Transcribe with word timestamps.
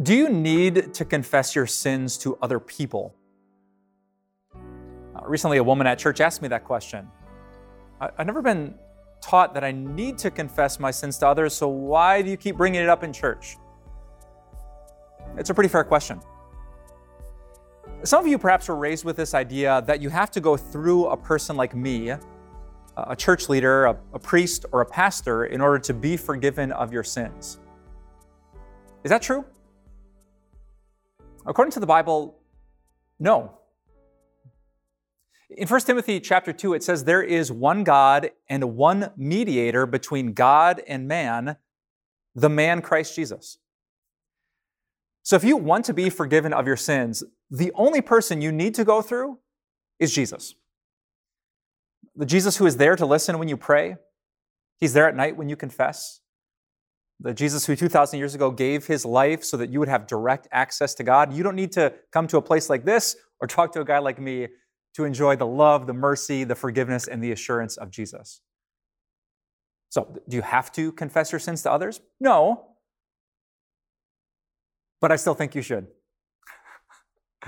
Do 0.00 0.14
you 0.14 0.30
need 0.30 0.94
to 0.94 1.04
confess 1.04 1.54
your 1.54 1.66
sins 1.66 2.16
to 2.18 2.38
other 2.40 2.58
people? 2.58 3.14
Uh, 4.54 4.58
recently, 5.26 5.58
a 5.58 5.64
woman 5.64 5.86
at 5.86 5.98
church 5.98 6.20
asked 6.20 6.40
me 6.40 6.48
that 6.48 6.64
question. 6.64 7.06
I, 8.00 8.08
I've 8.16 8.26
never 8.26 8.40
been 8.40 8.74
taught 9.20 9.52
that 9.52 9.62
I 9.62 9.70
need 9.70 10.16
to 10.18 10.30
confess 10.30 10.80
my 10.80 10.90
sins 10.90 11.18
to 11.18 11.28
others, 11.28 11.52
so 11.52 11.68
why 11.68 12.22
do 12.22 12.30
you 12.30 12.38
keep 12.38 12.56
bringing 12.56 12.80
it 12.80 12.88
up 12.88 13.04
in 13.04 13.12
church? 13.12 13.58
It's 15.36 15.50
a 15.50 15.54
pretty 15.54 15.68
fair 15.68 15.84
question. 15.84 16.20
Some 18.02 18.24
of 18.24 18.26
you 18.26 18.38
perhaps 18.38 18.68
were 18.68 18.76
raised 18.76 19.04
with 19.04 19.16
this 19.16 19.34
idea 19.34 19.84
that 19.86 20.00
you 20.00 20.08
have 20.08 20.30
to 20.30 20.40
go 20.40 20.56
through 20.56 21.06
a 21.06 21.16
person 21.16 21.54
like 21.54 21.76
me, 21.76 22.14
a 22.96 23.16
church 23.16 23.50
leader, 23.50 23.84
a, 23.84 23.96
a, 24.14 24.18
priest, 24.18 24.64
or 24.72 24.80
a 24.80 24.86
pastor, 24.86 25.44
in 25.44 25.60
order 25.60 25.78
to 25.80 25.92
be 25.92 26.16
forgiven 26.16 26.72
of 26.72 26.94
your 26.94 27.04
sins. 27.04 27.60
Is 29.04 29.10
that 29.10 29.20
true? 29.20 29.44
According 31.46 31.72
to 31.72 31.80
the 31.80 31.86
Bible, 31.86 32.38
no. 33.18 33.58
In 35.50 35.68
1 35.68 35.80
Timothy 35.80 36.20
chapter 36.20 36.52
2, 36.52 36.74
it 36.74 36.82
says, 36.82 37.04
There 37.04 37.22
is 37.22 37.52
one 37.52 37.84
God 37.84 38.30
and 38.48 38.76
one 38.76 39.10
mediator 39.16 39.86
between 39.86 40.32
God 40.32 40.80
and 40.86 41.06
man, 41.06 41.56
the 42.34 42.48
man 42.48 42.80
Christ 42.80 43.14
Jesus. 43.14 43.58
So 45.22 45.36
if 45.36 45.44
you 45.44 45.56
want 45.56 45.84
to 45.86 45.94
be 45.94 46.10
forgiven 46.10 46.52
of 46.52 46.66
your 46.66 46.76
sins, 46.76 47.22
the 47.50 47.70
only 47.74 48.00
person 48.00 48.40
you 48.40 48.50
need 48.50 48.74
to 48.76 48.84
go 48.84 49.02
through 49.02 49.38
is 49.98 50.12
Jesus. 50.12 50.54
The 52.16 52.26
Jesus 52.26 52.56
who 52.56 52.66
is 52.66 52.76
there 52.76 52.96
to 52.96 53.06
listen 53.06 53.38
when 53.38 53.48
you 53.48 53.56
pray, 53.56 53.96
He's 54.78 54.94
there 54.94 55.08
at 55.08 55.14
night 55.14 55.36
when 55.36 55.48
you 55.48 55.56
confess. 55.56 56.21
The 57.22 57.32
Jesus 57.32 57.64
who 57.64 57.76
2,000 57.76 58.18
years 58.18 58.34
ago 58.34 58.50
gave 58.50 58.86
his 58.86 59.04
life 59.04 59.44
so 59.44 59.56
that 59.56 59.70
you 59.70 59.78
would 59.78 59.88
have 59.88 60.08
direct 60.08 60.48
access 60.50 60.92
to 60.94 61.04
God. 61.04 61.32
You 61.32 61.44
don't 61.44 61.54
need 61.54 61.70
to 61.72 61.94
come 62.12 62.26
to 62.26 62.36
a 62.36 62.42
place 62.42 62.68
like 62.68 62.84
this 62.84 63.14
or 63.40 63.46
talk 63.46 63.72
to 63.72 63.80
a 63.80 63.84
guy 63.84 64.00
like 64.00 64.18
me 64.18 64.48
to 64.94 65.04
enjoy 65.04 65.36
the 65.36 65.46
love, 65.46 65.86
the 65.86 65.92
mercy, 65.92 66.42
the 66.42 66.56
forgiveness, 66.56 67.06
and 67.06 67.22
the 67.22 67.30
assurance 67.30 67.76
of 67.76 67.90
Jesus. 67.90 68.40
So, 69.88 70.20
do 70.28 70.36
you 70.36 70.42
have 70.42 70.72
to 70.72 70.90
confess 70.92 71.30
your 71.30 71.38
sins 71.38 71.62
to 71.62 71.70
others? 71.70 72.00
No. 72.18 72.70
But 75.00 75.12
I 75.12 75.16
still 75.16 75.34
think 75.34 75.54
you 75.54 75.62
should. 75.62 75.86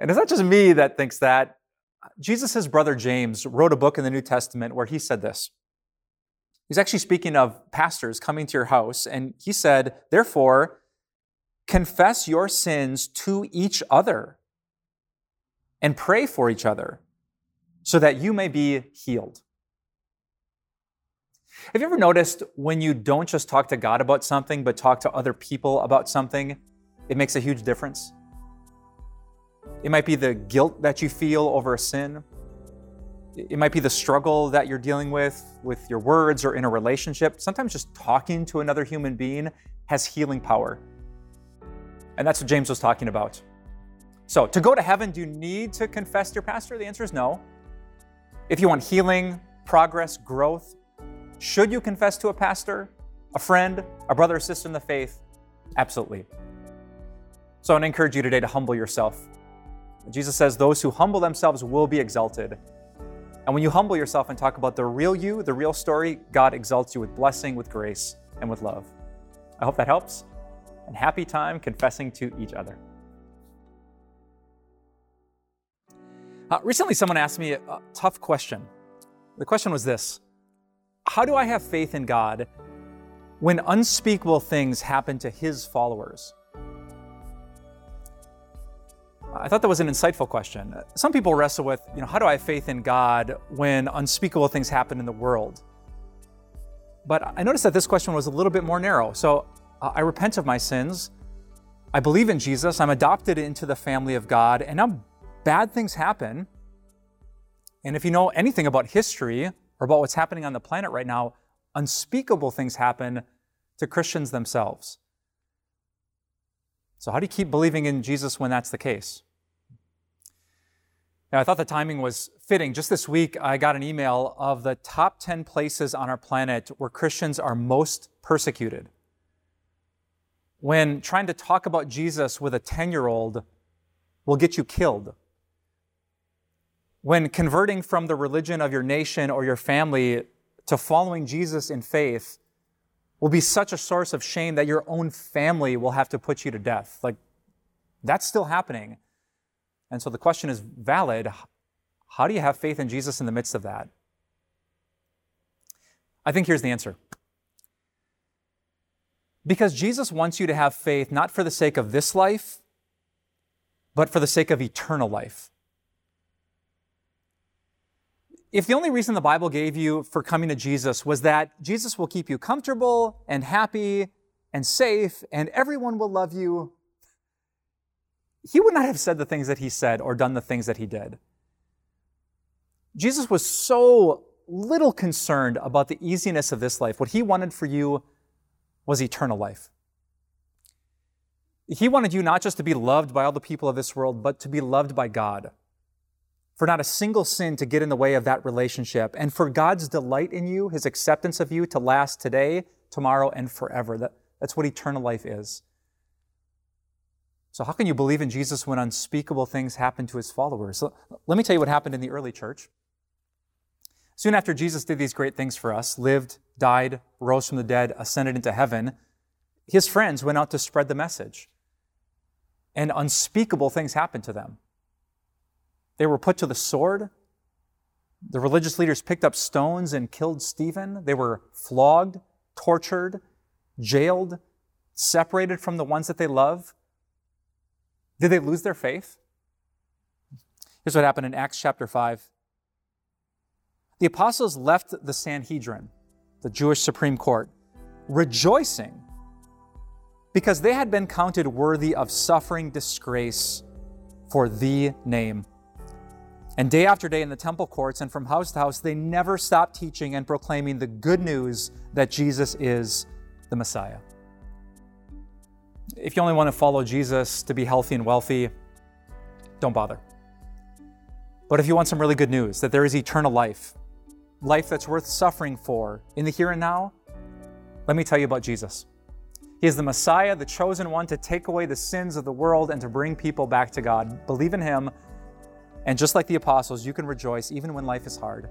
and 0.00 0.10
it's 0.10 0.18
not 0.18 0.28
just 0.28 0.42
me 0.42 0.72
that 0.72 0.96
thinks 0.96 1.18
that. 1.18 1.58
Jesus' 2.18 2.66
brother 2.66 2.94
James 2.94 3.46
wrote 3.46 3.72
a 3.72 3.76
book 3.76 3.98
in 3.98 4.04
the 4.04 4.10
New 4.10 4.22
Testament 4.22 4.74
where 4.74 4.86
he 4.86 4.98
said 4.98 5.22
this. 5.22 5.50
He's 6.68 6.78
actually 6.78 6.98
speaking 6.98 7.34
of 7.34 7.70
pastors 7.72 8.20
coming 8.20 8.46
to 8.46 8.52
your 8.52 8.66
house, 8.66 9.06
and 9.06 9.34
he 9.42 9.52
said, 9.52 9.94
Therefore, 10.10 10.80
confess 11.66 12.28
your 12.28 12.48
sins 12.48 13.08
to 13.08 13.48
each 13.50 13.82
other 13.90 14.38
and 15.80 15.96
pray 15.96 16.26
for 16.26 16.50
each 16.50 16.66
other 16.66 17.00
so 17.82 17.98
that 17.98 18.18
you 18.18 18.32
may 18.32 18.48
be 18.48 18.82
healed. 18.92 19.40
Have 21.72 21.80
you 21.80 21.86
ever 21.86 21.98
noticed 21.98 22.42
when 22.54 22.80
you 22.80 22.94
don't 22.94 23.28
just 23.28 23.48
talk 23.48 23.68
to 23.68 23.76
God 23.76 24.00
about 24.00 24.22
something, 24.22 24.62
but 24.62 24.76
talk 24.76 25.00
to 25.00 25.10
other 25.10 25.32
people 25.32 25.80
about 25.80 26.08
something, 26.08 26.56
it 27.08 27.16
makes 27.16 27.34
a 27.34 27.40
huge 27.40 27.62
difference? 27.62 28.12
It 29.82 29.90
might 29.90 30.06
be 30.06 30.16
the 30.16 30.34
guilt 30.34 30.82
that 30.82 31.02
you 31.02 31.08
feel 31.08 31.48
over 31.48 31.74
a 31.74 31.78
sin. 31.78 32.22
It 33.38 33.58
might 33.58 33.72
be 33.72 33.80
the 33.80 33.90
struggle 33.90 34.50
that 34.50 34.66
you're 34.66 34.78
dealing 34.78 35.10
with 35.10 35.44
with 35.62 35.88
your 35.88 36.00
words 36.00 36.44
or 36.44 36.54
in 36.54 36.64
a 36.64 36.68
relationship. 36.68 37.40
Sometimes 37.40 37.72
just 37.72 37.94
talking 37.94 38.44
to 38.46 38.60
another 38.60 38.84
human 38.84 39.14
being 39.14 39.48
has 39.86 40.04
healing 40.04 40.40
power. 40.40 40.78
And 42.16 42.26
that's 42.26 42.40
what 42.40 42.48
James 42.48 42.68
was 42.68 42.80
talking 42.80 43.08
about. 43.08 43.40
So, 44.26 44.46
to 44.46 44.60
go 44.60 44.74
to 44.74 44.82
heaven, 44.82 45.10
do 45.10 45.20
you 45.20 45.26
need 45.26 45.72
to 45.74 45.86
confess 45.88 46.30
to 46.30 46.34
your 46.34 46.42
pastor? 46.42 46.76
The 46.76 46.84
answer 46.84 47.04
is 47.04 47.12
no. 47.12 47.40
If 48.48 48.60
you 48.60 48.68
want 48.68 48.82
healing, 48.82 49.40
progress, 49.64 50.16
growth, 50.16 50.74
should 51.38 51.70
you 51.70 51.80
confess 51.80 52.18
to 52.18 52.28
a 52.28 52.34
pastor, 52.34 52.90
a 53.34 53.38
friend, 53.38 53.84
a 54.08 54.14
brother 54.14 54.36
or 54.36 54.40
sister 54.40 54.68
in 54.68 54.72
the 54.72 54.80
faith? 54.80 55.20
Absolutely. 55.76 56.26
So, 57.62 57.74
I 57.74 57.86
encourage 57.86 58.16
you 58.16 58.22
today 58.22 58.40
to 58.40 58.46
humble 58.46 58.74
yourself. 58.74 59.28
Jesus 60.10 60.34
says, 60.34 60.56
Those 60.56 60.82
who 60.82 60.90
humble 60.90 61.20
themselves 61.20 61.62
will 61.62 61.86
be 61.86 62.00
exalted. 62.00 62.58
And 63.48 63.54
when 63.54 63.62
you 63.62 63.70
humble 63.70 63.96
yourself 63.96 64.28
and 64.28 64.36
talk 64.36 64.58
about 64.58 64.76
the 64.76 64.84
real 64.84 65.16
you, 65.16 65.42
the 65.42 65.54
real 65.54 65.72
story, 65.72 66.20
God 66.32 66.52
exalts 66.52 66.94
you 66.94 67.00
with 67.00 67.16
blessing, 67.16 67.54
with 67.54 67.70
grace, 67.70 68.18
and 68.42 68.50
with 68.50 68.60
love. 68.60 68.84
I 69.58 69.64
hope 69.64 69.74
that 69.78 69.86
helps. 69.86 70.26
And 70.86 70.94
happy 70.94 71.24
time 71.24 71.58
confessing 71.58 72.12
to 72.12 72.30
each 72.38 72.52
other. 72.52 72.76
Uh, 76.50 76.58
recently, 76.62 76.92
someone 76.92 77.16
asked 77.16 77.38
me 77.38 77.52
a, 77.52 77.60
a 77.70 77.80
tough 77.94 78.20
question. 78.20 78.60
The 79.38 79.46
question 79.46 79.72
was 79.72 79.82
this 79.82 80.20
How 81.08 81.24
do 81.24 81.34
I 81.34 81.44
have 81.44 81.62
faith 81.62 81.94
in 81.94 82.04
God 82.04 82.46
when 83.40 83.62
unspeakable 83.66 84.40
things 84.40 84.82
happen 84.82 85.18
to 85.20 85.30
his 85.30 85.64
followers? 85.64 86.34
I 89.40 89.48
thought 89.48 89.62
that 89.62 89.68
was 89.68 89.80
an 89.80 89.88
insightful 89.88 90.28
question. 90.28 90.74
Some 90.94 91.12
people 91.12 91.34
wrestle 91.34 91.64
with, 91.64 91.80
you 91.94 92.00
know, 92.00 92.06
how 92.06 92.18
do 92.18 92.26
I 92.26 92.32
have 92.32 92.42
faith 92.42 92.68
in 92.68 92.82
God 92.82 93.36
when 93.50 93.88
unspeakable 93.88 94.48
things 94.48 94.68
happen 94.68 94.98
in 94.98 95.06
the 95.06 95.12
world? 95.12 95.62
But 97.06 97.32
I 97.36 97.42
noticed 97.42 97.64
that 97.64 97.72
this 97.72 97.86
question 97.86 98.12
was 98.14 98.26
a 98.26 98.30
little 98.30 98.50
bit 98.50 98.64
more 98.64 98.80
narrow. 98.80 99.12
So 99.12 99.46
uh, 99.80 99.92
I 99.94 100.00
repent 100.00 100.38
of 100.38 100.44
my 100.44 100.58
sins. 100.58 101.10
I 101.94 102.00
believe 102.00 102.28
in 102.28 102.38
Jesus. 102.38 102.80
I'm 102.80 102.90
adopted 102.90 103.38
into 103.38 103.64
the 103.64 103.76
family 103.76 104.14
of 104.14 104.28
God. 104.28 104.62
And 104.62 104.76
now 104.76 105.02
bad 105.44 105.72
things 105.72 105.94
happen. 105.94 106.46
And 107.84 107.96
if 107.96 108.04
you 108.04 108.10
know 108.10 108.28
anything 108.28 108.66
about 108.66 108.88
history 108.88 109.46
or 109.46 109.84
about 109.84 110.00
what's 110.00 110.14
happening 110.14 110.44
on 110.44 110.52
the 110.52 110.60
planet 110.60 110.90
right 110.90 111.06
now, 111.06 111.34
unspeakable 111.74 112.50
things 112.50 112.76
happen 112.76 113.22
to 113.78 113.86
Christians 113.86 114.30
themselves. 114.30 114.98
So, 116.98 117.12
how 117.12 117.20
do 117.20 117.24
you 117.24 117.28
keep 117.28 117.50
believing 117.50 117.86
in 117.86 118.02
Jesus 118.02 118.40
when 118.40 118.50
that's 118.50 118.70
the 118.70 118.78
case? 118.78 119.22
Now, 121.32 121.40
I 121.40 121.44
thought 121.44 121.58
the 121.58 121.64
timing 121.64 122.00
was 122.00 122.30
fitting. 122.40 122.72
Just 122.72 122.88
this 122.88 123.06
week, 123.06 123.36
I 123.40 123.58
got 123.58 123.76
an 123.76 123.82
email 123.82 124.34
of 124.38 124.62
the 124.62 124.76
top 124.76 125.18
10 125.20 125.44
places 125.44 125.94
on 125.94 126.08
our 126.08 126.16
planet 126.16 126.70
where 126.78 126.88
Christians 126.88 127.38
are 127.38 127.54
most 127.54 128.08
persecuted. 128.22 128.88
When 130.60 131.02
trying 131.02 131.26
to 131.26 131.34
talk 131.34 131.66
about 131.66 131.88
Jesus 131.88 132.40
with 132.40 132.54
a 132.54 132.58
10 132.58 132.92
year 132.92 133.06
old 133.06 133.42
will 134.24 134.36
get 134.36 134.56
you 134.56 134.64
killed. 134.64 135.14
When 137.02 137.28
converting 137.28 137.82
from 137.82 138.06
the 138.06 138.16
religion 138.16 138.60
of 138.60 138.72
your 138.72 138.82
nation 138.82 139.30
or 139.30 139.44
your 139.44 139.56
family 139.56 140.24
to 140.66 140.76
following 140.78 141.26
Jesus 141.26 141.70
in 141.70 141.82
faith 141.82 142.38
will 143.20 143.28
be 143.28 143.40
such 143.40 143.72
a 143.72 143.78
source 143.78 144.12
of 144.12 144.22
shame 144.24 144.54
that 144.54 144.66
your 144.66 144.84
own 144.86 145.10
family 145.10 145.76
will 145.76 145.92
have 145.92 146.08
to 146.08 146.18
put 146.18 146.44
you 146.44 146.50
to 146.50 146.58
death. 146.58 146.98
Like, 147.02 147.16
that's 148.02 148.26
still 148.26 148.44
happening. 148.44 148.96
And 149.90 150.02
so 150.02 150.10
the 150.10 150.18
question 150.18 150.50
is 150.50 150.60
valid. 150.60 151.28
How 152.08 152.28
do 152.28 152.34
you 152.34 152.40
have 152.40 152.56
faith 152.56 152.78
in 152.78 152.88
Jesus 152.88 153.20
in 153.20 153.26
the 153.26 153.32
midst 153.32 153.54
of 153.54 153.62
that? 153.62 153.88
I 156.24 156.32
think 156.32 156.46
here's 156.46 156.62
the 156.62 156.70
answer. 156.70 156.96
Because 159.46 159.72
Jesus 159.74 160.12
wants 160.12 160.38
you 160.38 160.46
to 160.46 160.54
have 160.54 160.74
faith 160.74 161.10
not 161.10 161.30
for 161.30 161.42
the 161.42 161.50
sake 161.50 161.76
of 161.76 161.90
this 161.90 162.14
life, 162.14 162.58
but 163.94 164.10
for 164.10 164.20
the 164.20 164.26
sake 164.26 164.50
of 164.50 164.60
eternal 164.60 165.08
life 165.08 165.50
if 168.50 168.66
the 168.66 168.74
only 168.74 168.90
reason 168.90 169.14
the 169.14 169.20
Bible 169.20 169.50
gave 169.50 169.76
you 169.76 170.02
for 170.02 170.22
coming 170.22 170.48
to 170.48 170.54
Jesus 170.54 171.04
was 171.04 171.20
that 171.22 171.62
Jesus 171.62 171.98
will 171.98 172.06
keep 172.06 172.30
you 172.30 172.38
comfortable 172.38 173.18
and 173.28 173.44
happy 173.44 174.08
and 174.52 174.66
safe 174.66 175.22
and 175.30 175.50
everyone 175.50 175.98
will 175.98 176.10
love 176.10 176.32
you, 176.32 176.72
he 178.50 178.60
would 178.60 178.74
not 178.74 178.84
have 178.84 178.98
said 178.98 179.18
the 179.18 179.26
things 179.26 179.46
that 179.46 179.58
he 179.58 179.68
said 179.68 180.00
or 180.00 180.14
done 180.14 180.34
the 180.34 180.40
things 180.40 180.66
that 180.66 180.76
he 180.76 180.86
did. 180.86 181.18
Jesus 182.96 183.28
was 183.28 183.44
so 183.44 184.24
little 184.46 184.92
concerned 184.92 185.58
about 185.62 185.88
the 185.88 185.98
easiness 186.00 186.52
of 186.52 186.60
this 186.60 186.80
life. 186.80 186.98
What 186.98 187.10
he 187.10 187.22
wanted 187.22 187.52
for 187.52 187.66
you 187.66 188.02
was 188.86 189.02
eternal 189.02 189.36
life. 189.36 189.70
He 191.66 191.88
wanted 191.88 192.14
you 192.14 192.22
not 192.22 192.40
just 192.40 192.56
to 192.56 192.62
be 192.62 192.72
loved 192.72 193.12
by 193.12 193.24
all 193.24 193.32
the 193.32 193.40
people 193.40 193.68
of 193.68 193.76
this 193.76 193.94
world, 193.94 194.22
but 194.22 194.40
to 194.40 194.48
be 194.48 194.60
loved 194.60 194.94
by 194.94 195.08
God 195.08 195.50
for 196.58 196.66
not 196.66 196.80
a 196.80 196.84
single 196.84 197.24
sin 197.24 197.54
to 197.54 197.64
get 197.64 197.82
in 197.82 197.88
the 197.88 197.96
way 197.96 198.14
of 198.14 198.24
that 198.24 198.44
relationship, 198.44 199.14
and 199.16 199.32
for 199.32 199.48
God's 199.48 199.88
delight 199.88 200.32
in 200.32 200.48
you, 200.48 200.68
His 200.68 200.84
acceptance 200.84 201.38
of 201.38 201.52
you 201.52 201.66
to 201.66 201.78
last 201.78 202.20
today, 202.20 202.64
tomorrow, 202.90 203.30
and 203.30 203.48
forever. 203.48 203.96
That, 203.96 204.14
that's 204.40 204.56
what 204.56 204.66
eternal 204.66 205.00
life 205.00 205.24
is. 205.24 205.62
So, 207.58 207.64
how 207.64 207.72
can 207.72 207.88
you 207.88 207.94
believe 207.94 208.20
in 208.20 208.30
Jesus 208.30 208.68
when 208.68 208.78
unspeakable 208.78 209.44
things 209.44 209.74
happen 209.74 210.06
to 210.06 210.16
His 210.16 210.30
followers? 210.30 210.78
So, 210.78 210.94
let 211.26 211.36
me 211.36 211.42
tell 211.42 211.54
you 211.54 211.58
what 211.58 211.66
happened 211.66 211.92
in 211.92 212.00
the 212.00 212.10
early 212.10 212.30
church. 212.30 212.68
Soon 214.14 214.32
after 214.32 214.54
Jesus 214.54 214.84
did 214.84 214.96
these 214.96 215.12
great 215.12 215.36
things 215.36 215.56
for 215.56 215.74
us, 215.74 215.98
lived, 215.98 216.38
died, 216.56 217.00
rose 217.18 217.48
from 217.48 217.56
the 217.56 217.64
dead, 217.64 217.94
ascended 217.98 218.36
into 218.36 218.52
heaven, 218.52 218.92
his 219.66 219.88
friends 219.88 220.22
went 220.22 220.38
out 220.38 220.52
to 220.52 220.58
spread 220.60 220.86
the 220.86 220.94
message, 220.94 221.48
and 222.76 222.92
unspeakable 222.94 223.70
things 223.70 223.94
happened 223.94 224.22
to 224.22 224.32
them. 224.32 224.58
They 225.96 226.06
were 226.06 226.16
put 226.16 226.36
to 226.36 226.46
the 226.46 226.54
sword. 226.54 227.10
The 228.30 228.38
religious 228.38 228.78
leaders 228.78 229.02
picked 229.02 229.24
up 229.24 229.34
stones 229.34 229.92
and 229.92 230.12
killed 230.12 230.42
Stephen. 230.42 231.04
They 231.04 231.14
were 231.14 231.42
flogged, 231.52 232.20
tortured, 232.54 233.20
jailed, 233.80 234.38
separated 234.94 235.60
from 235.60 235.76
the 235.76 235.82
ones 235.82 236.06
that 236.06 236.18
they 236.18 236.28
love. 236.28 236.72
Did 238.20 238.30
they 238.30 238.38
lose 238.38 238.62
their 238.62 238.74
faith? 238.74 239.16
Here's 240.84 240.94
what 240.94 241.04
happened 241.04 241.26
in 241.26 241.34
Acts 241.34 241.60
chapter 241.60 241.86
5. 241.86 242.30
The 244.00 244.06
apostles 244.06 244.56
left 244.56 244.94
the 245.04 245.12
Sanhedrin, 245.12 245.88
the 246.42 246.50
Jewish 246.50 246.80
Supreme 246.80 247.16
Court, 247.16 247.50
rejoicing 248.08 249.02
because 250.32 250.60
they 250.60 250.72
had 250.72 250.90
been 250.90 251.06
counted 251.06 251.46
worthy 251.46 251.94
of 251.94 252.10
suffering 252.10 252.70
disgrace 252.70 253.62
for 254.30 254.48
the 254.48 254.92
name. 255.04 255.44
And 256.56 256.70
day 256.70 256.86
after 256.86 257.08
day 257.08 257.22
in 257.22 257.28
the 257.28 257.36
temple 257.36 257.66
courts 257.66 258.00
and 258.00 258.10
from 258.10 258.26
house 258.26 258.52
to 258.52 258.58
house, 258.58 258.80
they 258.80 258.94
never 258.94 259.38
stopped 259.38 259.78
teaching 259.78 260.16
and 260.16 260.26
proclaiming 260.26 260.78
the 260.78 260.86
good 260.86 261.20
news 261.20 261.70
that 261.94 262.10
Jesus 262.10 262.56
is 262.56 263.06
the 263.50 263.56
Messiah. 263.56 263.98
If 266.00 266.14
you 266.14 266.22
only 266.22 266.34
want 266.34 266.46
to 266.46 266.52
follow 266.52 266.84
Jesus 266.84 267.42
to 267.44 267.54
be 267.54 267.64
healthy 267.64 267.96
and 267.96 268.04
wealthy, 268.04 268.50
don't 269.58 269.72
bother. 269.72 269.98
But 271.48 271.58
if 271.58 271.66
you 271.66 271.74
want 271.74 271.88
some 271.88 272.00
really 272.00 272.14
good 272.14 272.30
news, 272.30 272.60
that 272.60 272.70
there 272.70 272.84
is 272.84 272.94
eternal 272.94 273.32
life, 273.32 273.74
life 274.40 274.68
that's 274.68 274.86
worth 274.86 275.06
suffering 275.06 275.56
for 275.56 276.02
in 276.14 276.24
the 276.24 276.30
here 276.30 276.50
and 276.50 276.60
now, 276.60 276.92
let 277.88 277.96
me 277.96 278.04
tell 278.04 278.18
you 278.18 278.26
about 278.26 278.42
Jesus. 278.42 278.86
He 279.60 279.66
is 279.66 279.74
the 279.74 279.82
Messiah, 279.82 280.36
the 280.36 280.44
chosen 280.44 280.88
one 280.90 281.06
to 281.08 281.16
take 281.16 281.48
away 281.48 281.66
the 281.66 281.74
sins 281.74 282.14
of 282.14 282.24
the 282.24 282.32
world 282.32 282.70
and 282.70 282.80
to 282.80 282.88
bring 282.88 283.16
people 283.16 283.46
back 283.46 283.72
to 283.72 283.82
God. 283.82 284.24
Believe 284.26 284.54
in 284.54 284.60
Him, 284.60 284.90
and 285.84 285.98
just 285.98 286.14
like 286.14 286.26
the 286.28 286.36
apostles, 286.36 286.86
you 286.86 286.92
can 286.92 287.06
rejoice 287.06 287.50
even 287.50 287.74
when 287.74 287.84
life 287.84 288.06
is 288.06 288.16
hard 288.16 288.50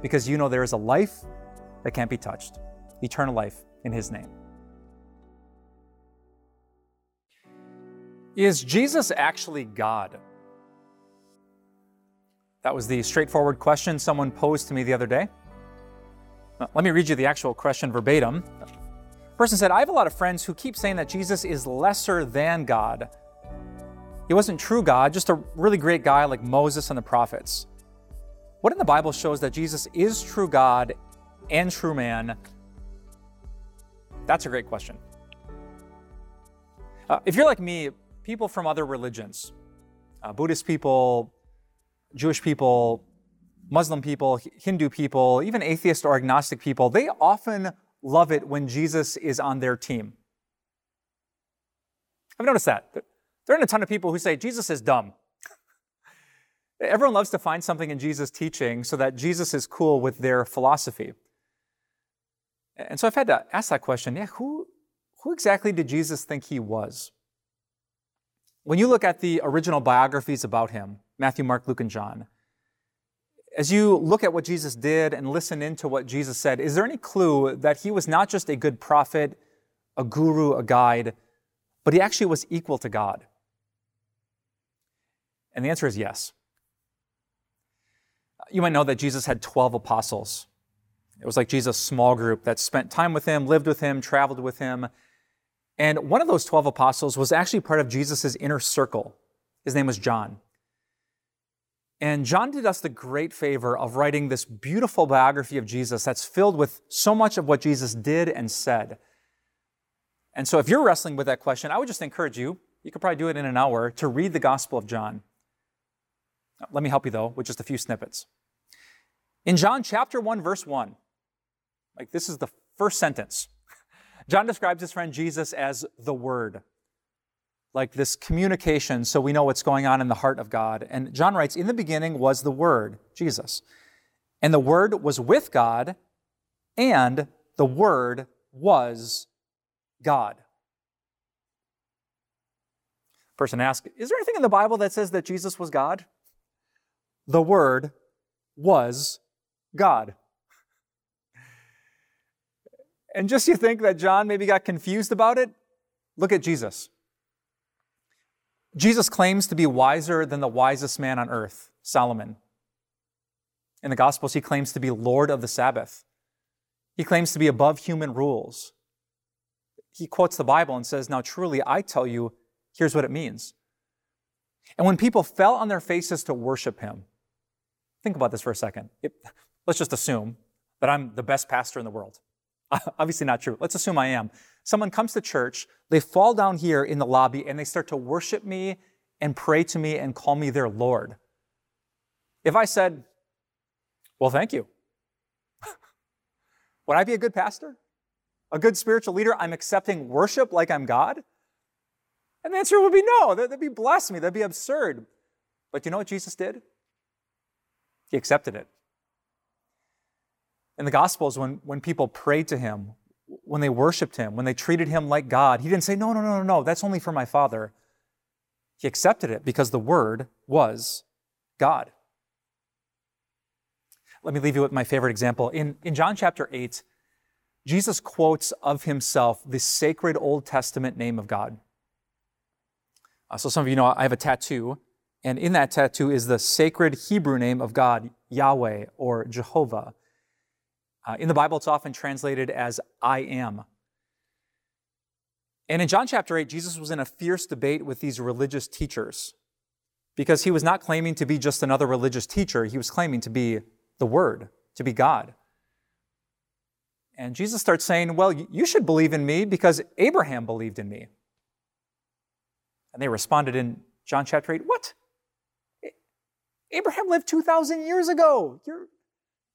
because 0.00 0.28
you 0.28 0.36
know 0.36 0.48
there 0.48 0.62
is 0.62 0.72
a 0.72 0.76
life 0.76 1.24
that 1.82 1.92
can't 1.92 2.10
be 2.10 2.18
touched 2.18 2.58
eternal 3.02 3.34
life 3.34 3.56
in 3.84 3.92
His 3.92 4.12
name. 4.12 4.28
Is 8.38 8.62
Jesus 8.62 9.10
actually 9.16 9.64
God? 9.64 10.16
That 12.62 12.72
was 12.72 12.86
the 12.86 13.02
straightforward 13.02 13.58
question 13.58 13.98
someone 13.98 14.30
posed 14.30 14.68
to 14.68 14.74
me 14.74 14.84
the 14.84 14.92
other 14.92 15.08
day. 15.08 15.26
Let 16.60 16.84
me 16.84 16.90
read 16.90 17.08
you 17.08 17.16
the 17.16 17.26
actual 17.26 17.52
question 17.52 17.90
verbatim. 17.90 18.44
The 18.60 19.36
person 19.36 19.58
said, 19.58 19.72
I 19.72 19.80
have 19.80 19.88
a 19.88 19.92
lot 19.92 20.06
of 20.06 20.14
friends 20.14 20.44
who 20.44 20.54
keep 20.54 20.76
saying 20.76 20.94
that 20.94 21.08
Jesus 21.08 21.44
is 21.44 21.66
lesser 21.66 22.24
than 22.24 22.64
God. 22.64 23.08
He 24.28 24.34
wasn't 24.34 24.60
true 24.60 24.84
God, 24.84 25.12
just 25.12 25.30
a 25.30 25.40
really 25.56 25.76
great 25.76 26.04
guy 26.04 26.24
like 26.24 26.40
Moses 26.40 26.90
and 26.92 26.96
the 26.96 27.02
prophets. 27.02 27.66
What 28.60 28.72
in 28.72 28.78
the 28.78 28.84
Bible 28.84 29.10
shows 29.10 29.40
that 29.40 29.52
Jesus 29.52 29.88
is 29.94 30.22
true 30.22 30.48
God 30.48 30.94
and 31.50 31.72
true 31.72 31.92
man? 31.92 32.36
That's 34.26 34.46
a 34.46 34.48
great 34.48 34.66
question. 34.66 34.96
Uh, 37.10 37.18
if 37.26 37.34
you're 37.34 37.44
like 37.44 37.58
me, 37.58 37.90
people 38.28 38.46
from 38.46 38.66
other 38.66 38.84
religions, 38.84 39.54
uh, 40.22 40.34
Buddhist 40.34 40.66
people, 40.66 41.32
Jewish 42.14 42.42
people, 42.42 43.02
Muslim 43.70 44.02
people, 44.02 44.38
Hindu 44.58 44.90
people, 44.90 45.42
even 45.42 45.62
atheist 45.62 46.04
or 46.04 46.14
agnostic 46.14 46.60
people, 46.60 46.90
they 46.90 47.08
often 47.22 47.70
love 48.02 48.30
it 48.30 48.46
when 48.46 48.68
Jesus 48.68 49.16
is 49.16 49.40
on 49.40 49.60
their 49.60 49.78
team. 49.78 50.12
I've 52.38 52.44
noticed 52.44 52.66
that. 52.66 52.90
There 52.92 53.56
aren't 53.56 53.64
a 53.64 53.66
ton 53.66 53.82
of 53.82 53.88
people 53.88 54.12
who 54.12 54.18
say 54.18 54.36
Jesus 54.36 54.68
is 54.68 54.82
dumb. 54.82 55.14
Everyone 56.82 57.14
loves 57.14 57.30
to 57.30 57.38
find 57.38 57.64
something 57.64 57.90
in 57.90 57.98
Jesus' 57.98 58.30
teaching 58.30 58.84
so 58.84 58.94
that 58.98 59.16
Jesus 59.16 59.54
is 59.54 59.66
cool 59.66 60.02
with 60.02 60.18
their 60.18 60.44
philosophy. 60.44 61.14
And 62.76 63.00
so 63.00 63.06
I've 63.06 63.14
had 63.14 63.28
to 63.28 63.46
ask 63.54 63.70
that 63.70 63.80
question 63.80 64.16
yeah, 64.16 64.26
who, 64.26 64.66
who 65.22 65.32
exactly 65.32 65.72
did 65.72 65.88
Jesus 65.88 66.26
think 66.26 66.44
he 66.44 66.60
was? 66.60 67.10
When 68.68 68.78
you 68.78 68.86
look 68.86 69.02
at 69.02 69.20
the 69.20 69.40
original 69.42 69.80
biographies 69.80 70.44
about 70.44 70.72
him, 70.72 70.98
Matthew, 71.18 71.42
Mark, 71.42 71.66
Luke, 71.66 71.80
and 71.80 71.88
John, 71.88 72.26
as 73.56 73.72
you 73.72 73.96
look 73.96 74.22
at 74.22 74.34
what 74.34 74.44
Jesus 74.44 74.74
did 74.74 75.14
and 75.14 75.30
listen 75.30 75.62
into 75.62 75.88
what 75.88 76.04
Jesus 76.04 76.36
said, 76.36 76.60
is 76.60 76.74
there 76.74 76.84
any 76.84 76.98
clue 76.98 77.56
that 77.56 77.80
he 77.80 77.90
was 77.90 78.06
not 78.06 78.28
just 78.28 78.50
a 78.50 78.56
good 78.56 78.78
prophet, 78.78 79.38
a 79.96 80.04
guru, 80.04 80.52
a 80.52 80.62
guide, 80.62 81.14
but 81.82 81.94
he 81.94 82.00
actually 82.02 82.26
was 82.26 82.44
equal 82.50 82.76
to 82.76 82.90
God? 82.90 83.24
And 85.54 85.64
the 85.64 85.70
answer 85.70 85.86
is 85.86 85.96
yes. 85.96 86.34
You 88.50 88.60
might 88.60 88.74
know 88.74 88.84
that 88.84 88.96
Jesus 88.96 89.24
had 89.24 89.40
12 89.40 89.72
apostles. 89.72 90.46
It 91.18 91.24
was 91.24 91.38
like 91.38 91.48
Jesus' 91.48 91.78
small 91.78 92.14
group 92.14 92.44
that 92.44 92.58
spent 92.58 92.90
time 92.90 93.14
with 93.14 93.24
him, 93.24 93.46
lived 93.46 93.66
with 93.66 93.80
him, 93.80 94.02
traveled 94.02 94.40
with 94.40 94.58
him, 94.58 94.88
and 95.78 96.10
one 96.10 96.20
of 96.20 96.28
those 96.28 96.44
12 96.44 96.66
apostles 96.66 97.16
was 97.16 97.30
actually 97.30 97.60
part 97.60 97.80
of 97.80 97.88
Jesus' 97.88 98.34
inner 98.36 98.58
circle. 98.58 99.14
His 99.64 99.74
name 99.74 99.86
was 99.86 99.98
John. 99.98 100.38
And 102.00 102.24
John 102.24 102.50
did 102.50 102.64
us 102.64 102.80
the 102.80 102.88
great 102.88 103.32
favor 103.32 103.76
of 103.76 103.96
writing 103.96 104.28
this 104.28 104.44
beautiful 104.44 105.06
biography 105.06 105.58
of 105.58 105.66
Jesus 105.66 106.04
that's 106.04 106.24
filled 106.24 106.56
with 106.56 106.80
so 106.88 107.14
much 107.14 107.38
of 107.38 107.46
what 107.46 107.60
Jesus 107.60 107.94
did 107.94 108.28
and 108.28 108.50
said. 108.50 108.98
And 110.34 110.46
so, 110.46 110.58
if 110.60 110.68
you're 110.68 110.84
wrestling 110.84 111.16
with 111.16 111.26
that 111.26 111.40
question, 111.40 111.72
I 111.72 111.78
would 111.78 111.88
just 111.88 112.02
encourage 112.02 112.38
you, 112.38 112.58
you 112.84 112.92
could 112.92 113.00
probably 113.00 113.16
do 113.16 113.28
it 113.28 113.36
in 113.36 113.44
an 113.44 113.56
hour, 113.56 113.90
to 113.92 114.06
read 114.06 114.32
the 114.32 114.38
Gospel 114.38 114.78
of 114.78 114.86
John. 114.86 115.22
Let 116.70 116.84
me 116.84 116.88
help 116.88 117.04
you, 117.04 117.10
though, 117.10 117.32
with 117.34 117.46
just 117.46 117.60
a 117.60 117.64
few 117.64 117.78
snippets. 117.78 118.26
In 119.44 119.56
John 119.56 119.82
chapter 119.82 120.20
1, 120.20 120.40
verse 120.42 120.66
1, 120.66 120.94
like 121.98 122.12
this 122.12 122.28
is 122.28 122.38
the 122.38 122.48
first 122.76 122.98
sentence. 122.98 123.48
John 124.28 124.46
describes 124.46 124.80
his 124.80 124.92
friend 124.92 125.12
Jesus 125.12 125.52
as 125.52 125.86
the 125.98 126.12
Word, 126.12 126.62
like 127.72 127.92
this 127.92 128.14
communication 128.14 129.04
so 129.04 129.20
we 129.20 129.32
know 129.32 129.44
what's 129.44 129.62
going 129.62 129.86
on 129.86 130.00
in 130.00 130.08
the 130.08 130.16
heart 130.16 130.38
of 130.38 130.50
God. 130.50 130.86
And 130.90 131.14
John 131.14 131.34
writes, 131.34 131.56
In 131.56 131.66
the 131.66 131.74
beginning 131.74 132.18
was 132.18 132.42
the 132.42 132.50
Word, 132.50 132.98
Jesus. 133.14 133.62
And 134.42 134.52
the 134.52 134.58
Word 134.60 135.02
was 135.02 135.18
with 135.18 135.50
God, 135.50 135.96
and 136.76 137.28
the 137.56 137.66
Word 137.66 138.26
was 138.52 139.26
God. 140.02 140.36
Person 143.38 143.60
asks, 143.60 143.88
Is 143.96 144.10
there 144.10 144.18
anything 144.18 144.36
in 144.36 144.42
the 144.42 144.48
Bible 144.48 144.76
that 144.78 144.92
says 144.92 145.10
that 145.12 145.24
Jesus 145.24 145.58
was 145.58 145.70
God? 145.70 146.04
The 147.26 147.42
Word 147.42 147.92
was 148.56 149.20
God. 149.74 150.14
And 153.18 153.28
just 153.28 153.48
you 153.48 153.56
think 153.56 153.82
that 153.82 153.98
John 153.98 154.28
maybe 154.28 154.46
got 154.46 154.64
confused 154.64 155.10
about 155.10 155.38
it? 155.38 155.50
Look 156.16 156.30
at 156.30 156.40
Jesus. 156.40 156.88
Jesus 158.76 159.08
claims 159.08 159.48
to 159.48 159.56
be 159.56 159.66
wiser 159.66 160.24
than 160.24 160.38
the 160.38 160.46
wisest 160.46 161.00
man 161.00 161.18
on 161.18 161.28
earth, 161.28 161.68
Solomon. 161.82 162.36
In 163.82 163.90
the 163.90 163.96
Gospels, 163.96 164.34
he 164.34 164.40
claims 164.40 164.72
to 164.72 164.78
be 164.78 164.92
Lord 164.92 165.32
of 165.32 165.40
the 165.40 165.48
Sabbath. 165.48 166.04
He 166.96 167.02
claims 167.02 167.32
to 167.32 167.40
be 167.40 167.48
above 167.48 167.80
human 167.80 168.14
rules. 168.14 168.72
He 169.92 170.06
quotes 170.06 170.36
the 170.36 170.44
Bible 170.44 170.76
and 170.76 170.86
says, 170.86 171.10
Now 171.10 171.20
truly, 171.20 171.60
I 171.66 171.82
tell 171.82 172.06
you, 172.06 172.34
here's 172.72 172.94
what 172.94 173.04
it 173.04 173.10
means. 173.10 173.52
And 174.76 174.86
when 174.86 174.96
people 174.96 175.24
fell 175.24 175.56
on 175.56 175.66
their 175.66 175.80
faces 175.80 176.22
to 176.22 176.34
worship 176.34 176.78
him, 176.78 177.02
think 178.04 178.14
about 178.14 178.30
this 178.30 178.42
for 178.42 178.52
a 178.52 178.56
second. 178.56 178.90
It, 179.02 179.10
let's 179.66 179.80
just 179.80 179.92
assume 179.92 180.36
that 180.80 180.88
I'm 180.88 181.16
the 181.16 181.24
best 181.24 181.48
pastor 181.48 181.80
in 181.80 181.84
the 181.84 181.90
world. 181.90 182.20
Obviously 182.98 183.26
not 183.26 183.40
true. 183.40 183.56
Let's 183.60 183.74
assume 183.74 183.98
I 183.98 184.08
am. 184.08 184.30
Someone 184.64 184.90
comes 184.90 185.12
to 185.14 185.20
church, 185.20 185.66
they 185.90 186.00
fall 186.00 186.34
down 186.34 186.58
here 186.58 186.84
in 186.84 186.98
the 186.98 187.06
lobby 187.06 187.46
and 187.46 187.58
they 187.58 187.64
start 187.64 187.88
to 187.88 187.96
worship 187.96 188.44
me 188.44 188.76
and 189.20 189.34
pray 189.34 189.64
to 189.64 189.78
me 189.78 189.96
and 189.96 190.14
call 190.14 190.36
me 190.36 190.50
their 190.50 190.68
Lord. 190.68 191.16
If 192.44 192.54
I 192.54 192.64
said, 192.64 193.04
well, 194.20 194.30
thank 194.30 194.52
you, 194.52 194.66
would 196.86 196.96
I 196.96 197.04
be 197.04 197.14
a 197.14 197.18
good 197.18 197.34
pastor? 197.34 197.78
A 198.52 198.58
good 198.58 198.76
spiritual 198.76 199.14
leader? 199.14 199.34
I'm 199.38 199.52
accepting 199.52 200.08
worship 200.08 200.52
like 200.52 200.70
I'm 200.70 200.86
God? 200.86 201.22
And 202.44 202.54
the 202.54 202.58
answer 202.58 202.80
would 202.80 202.92
be 202.92 203.02
no. 203.02 203.34
That'd 203.34 203.60
be 203.60 203.68
blasphemy. 203.68 204.20
That'd 204.20 204.34
be 204.34 204.42
absurd. 204.42 205.06
But 205.72 205.84
you 205.84 205.90
know 205.90 205.98
what 205.98 206.06
Jesus 206.06 206.34
did? 206.34 206.62
He 208.10 208.16
accepted 208.16 208.54
it. 208.54 208.68
In 210.78 210.84
the 210.84 210.90
Gospels, 210.90 211.38
when, 211.38 211.60
when 211.64 211.80
people 211.80 212.06
prayed 212.06 212.46
to 212.48 212.56
him, 212.56 212.92
when 213.26 213.60
they 213.60 213.68
worshiped 213.68 214.16
him, 214.16 214.36
when 214.36 214.44
they 214.44 214.54
treated 214.54 214.88
him 214.88 215.08
like 215.08 215.28
God, 215.28 215.60
he 215.60 215.68
didn't 215.68 215.84
say, 215.84 215.96
No, 215.96 216.12
no, 216.12 216.20
no, 216.20 216.38
no, 216.38 216.42
no, 216.42 216.62
that's 216.62 216.84
only 216.84 217.00
for 217.00 217.12
my 217.12 217.24
Father. 217.24 217.72
He 218.76 218.86
accepted 218.86 219.30
it 219.30 219.44
because 219.44 219.70
the 219.70 219.78
Word 219.78 220.28
was 220.46 221.02
God. 221.58 221.90
Let 224.22 224.34
me 224.34 224.40
leave 224.40 224.54
you 224.54 224.62
with 224.62 224.72
my 224.72 224.84
favorite 224.84 225.10
example. 225.10 225.48
In, 225.50 225.76
in 225.82 225.94
John 225.94 226.14
chapter 226.14 226.48
8, 226.52 226.82
Jesus 227.66 228.00
quotes 228.00 228.52
of 228.62 228.84
himself 228.84 229.42
the 229.44 229.58
sacred 229.58 230.16
Old 230.16 230.46
Testament 230.46 230.96
name 230.96 231.18
of 231.18 231.26
God. 231.26 231.58
Uh, 233.30 233.36
so, 233.36 233.48
some 233.48 233.62
of 233.62 233.68
you 233.68 233.76
know 233.76 233.92
I 233.96 234.02
have 234.02 234.12
a 234.12 234.16
tattoo, 234.16 234.78
and 235.24 235.38
in 235.38 235.52
that 235.52 235.70
tattoo 235.70 236.10
is 236.10 236.28
the 236.28 236.38
sacred 236.38 236.96
Hebrew 237.08 237.38
name 237.38 237.60
of 237.60 237.72
God, 237.72 238.10
Yahweh 238.30 238.86
or 238.96 239.24
Jehovah. 239.26 239.92
Uh, 241.08 241.16
in 241.18 241.26
the 241.26 241.34
Bible, 241.34 241.56
it's 241.56 241.66
often 241.66 241.90
translated 241.90 242.50
as 242.50 242.80
I 243.00 243.20
am. 243.20 243.64
And 245.66 245.80
in 245.80 245.88
John 245.88 246.06
chapter 246.06 246.36
8, 246.36 246.50
Jesus 246.50 246.78
was 246.78 246.90
in 246.90 247.00
a 247.00 247.06
fierce 247.06 247.46
debate 247.46 247.86
with 247.86 248.00
these 248.00 248.20
religious 248.20 248.68
teachers 248.68 249.32
because 250.16 250.44
he 250.44 250.50
was 250.50 250.62
not 250.62 250.82
claiming 250.82 251.14
to 251.14 251.24
be 251.24 251.38
just 251.38 251.62
another 251.62 251.86
religious 251.86 252.26
teacher, 252.26 252.66
he 252.66 252.76
was 252.76 252.90
claiming 252.90 253.22
to 253.22 253.30
be 253.30 253.60
the 253.98 254.04
Word, 254.06 254.50
to 254.74 254.84
be 254.84 254.92
God. 254.92 255.32
And 257.16 257.34
Jesus 257.34 257.60
starts 257.62 257.86
saying, 257.86 258.14
Well, 258.14 258.32
you 258.32 258.66
should 258.66 258.84
believe 258.84 259.14
in 259.14 259.24
me 259.24 259.46
because 259.46 259.80
Abraham 259.96 260.44
believed 260.44 260.78
in 260.78 260.90
me. 260.90 261.06
And 262.92 263.02
they 263.02 263.08
responded 263.08 263.56
in 263.56 263.80
John 264.04 264.26
chapter 264.26 264.52
8, 264.52 264.62
What? 264.66 264.92
Abraham 266.70 267.08
lived 267.08 267.26
2,000 267.26 267.86
years 267.86 268.08
ago. 268.08 268.60
You're, 268.66 268.88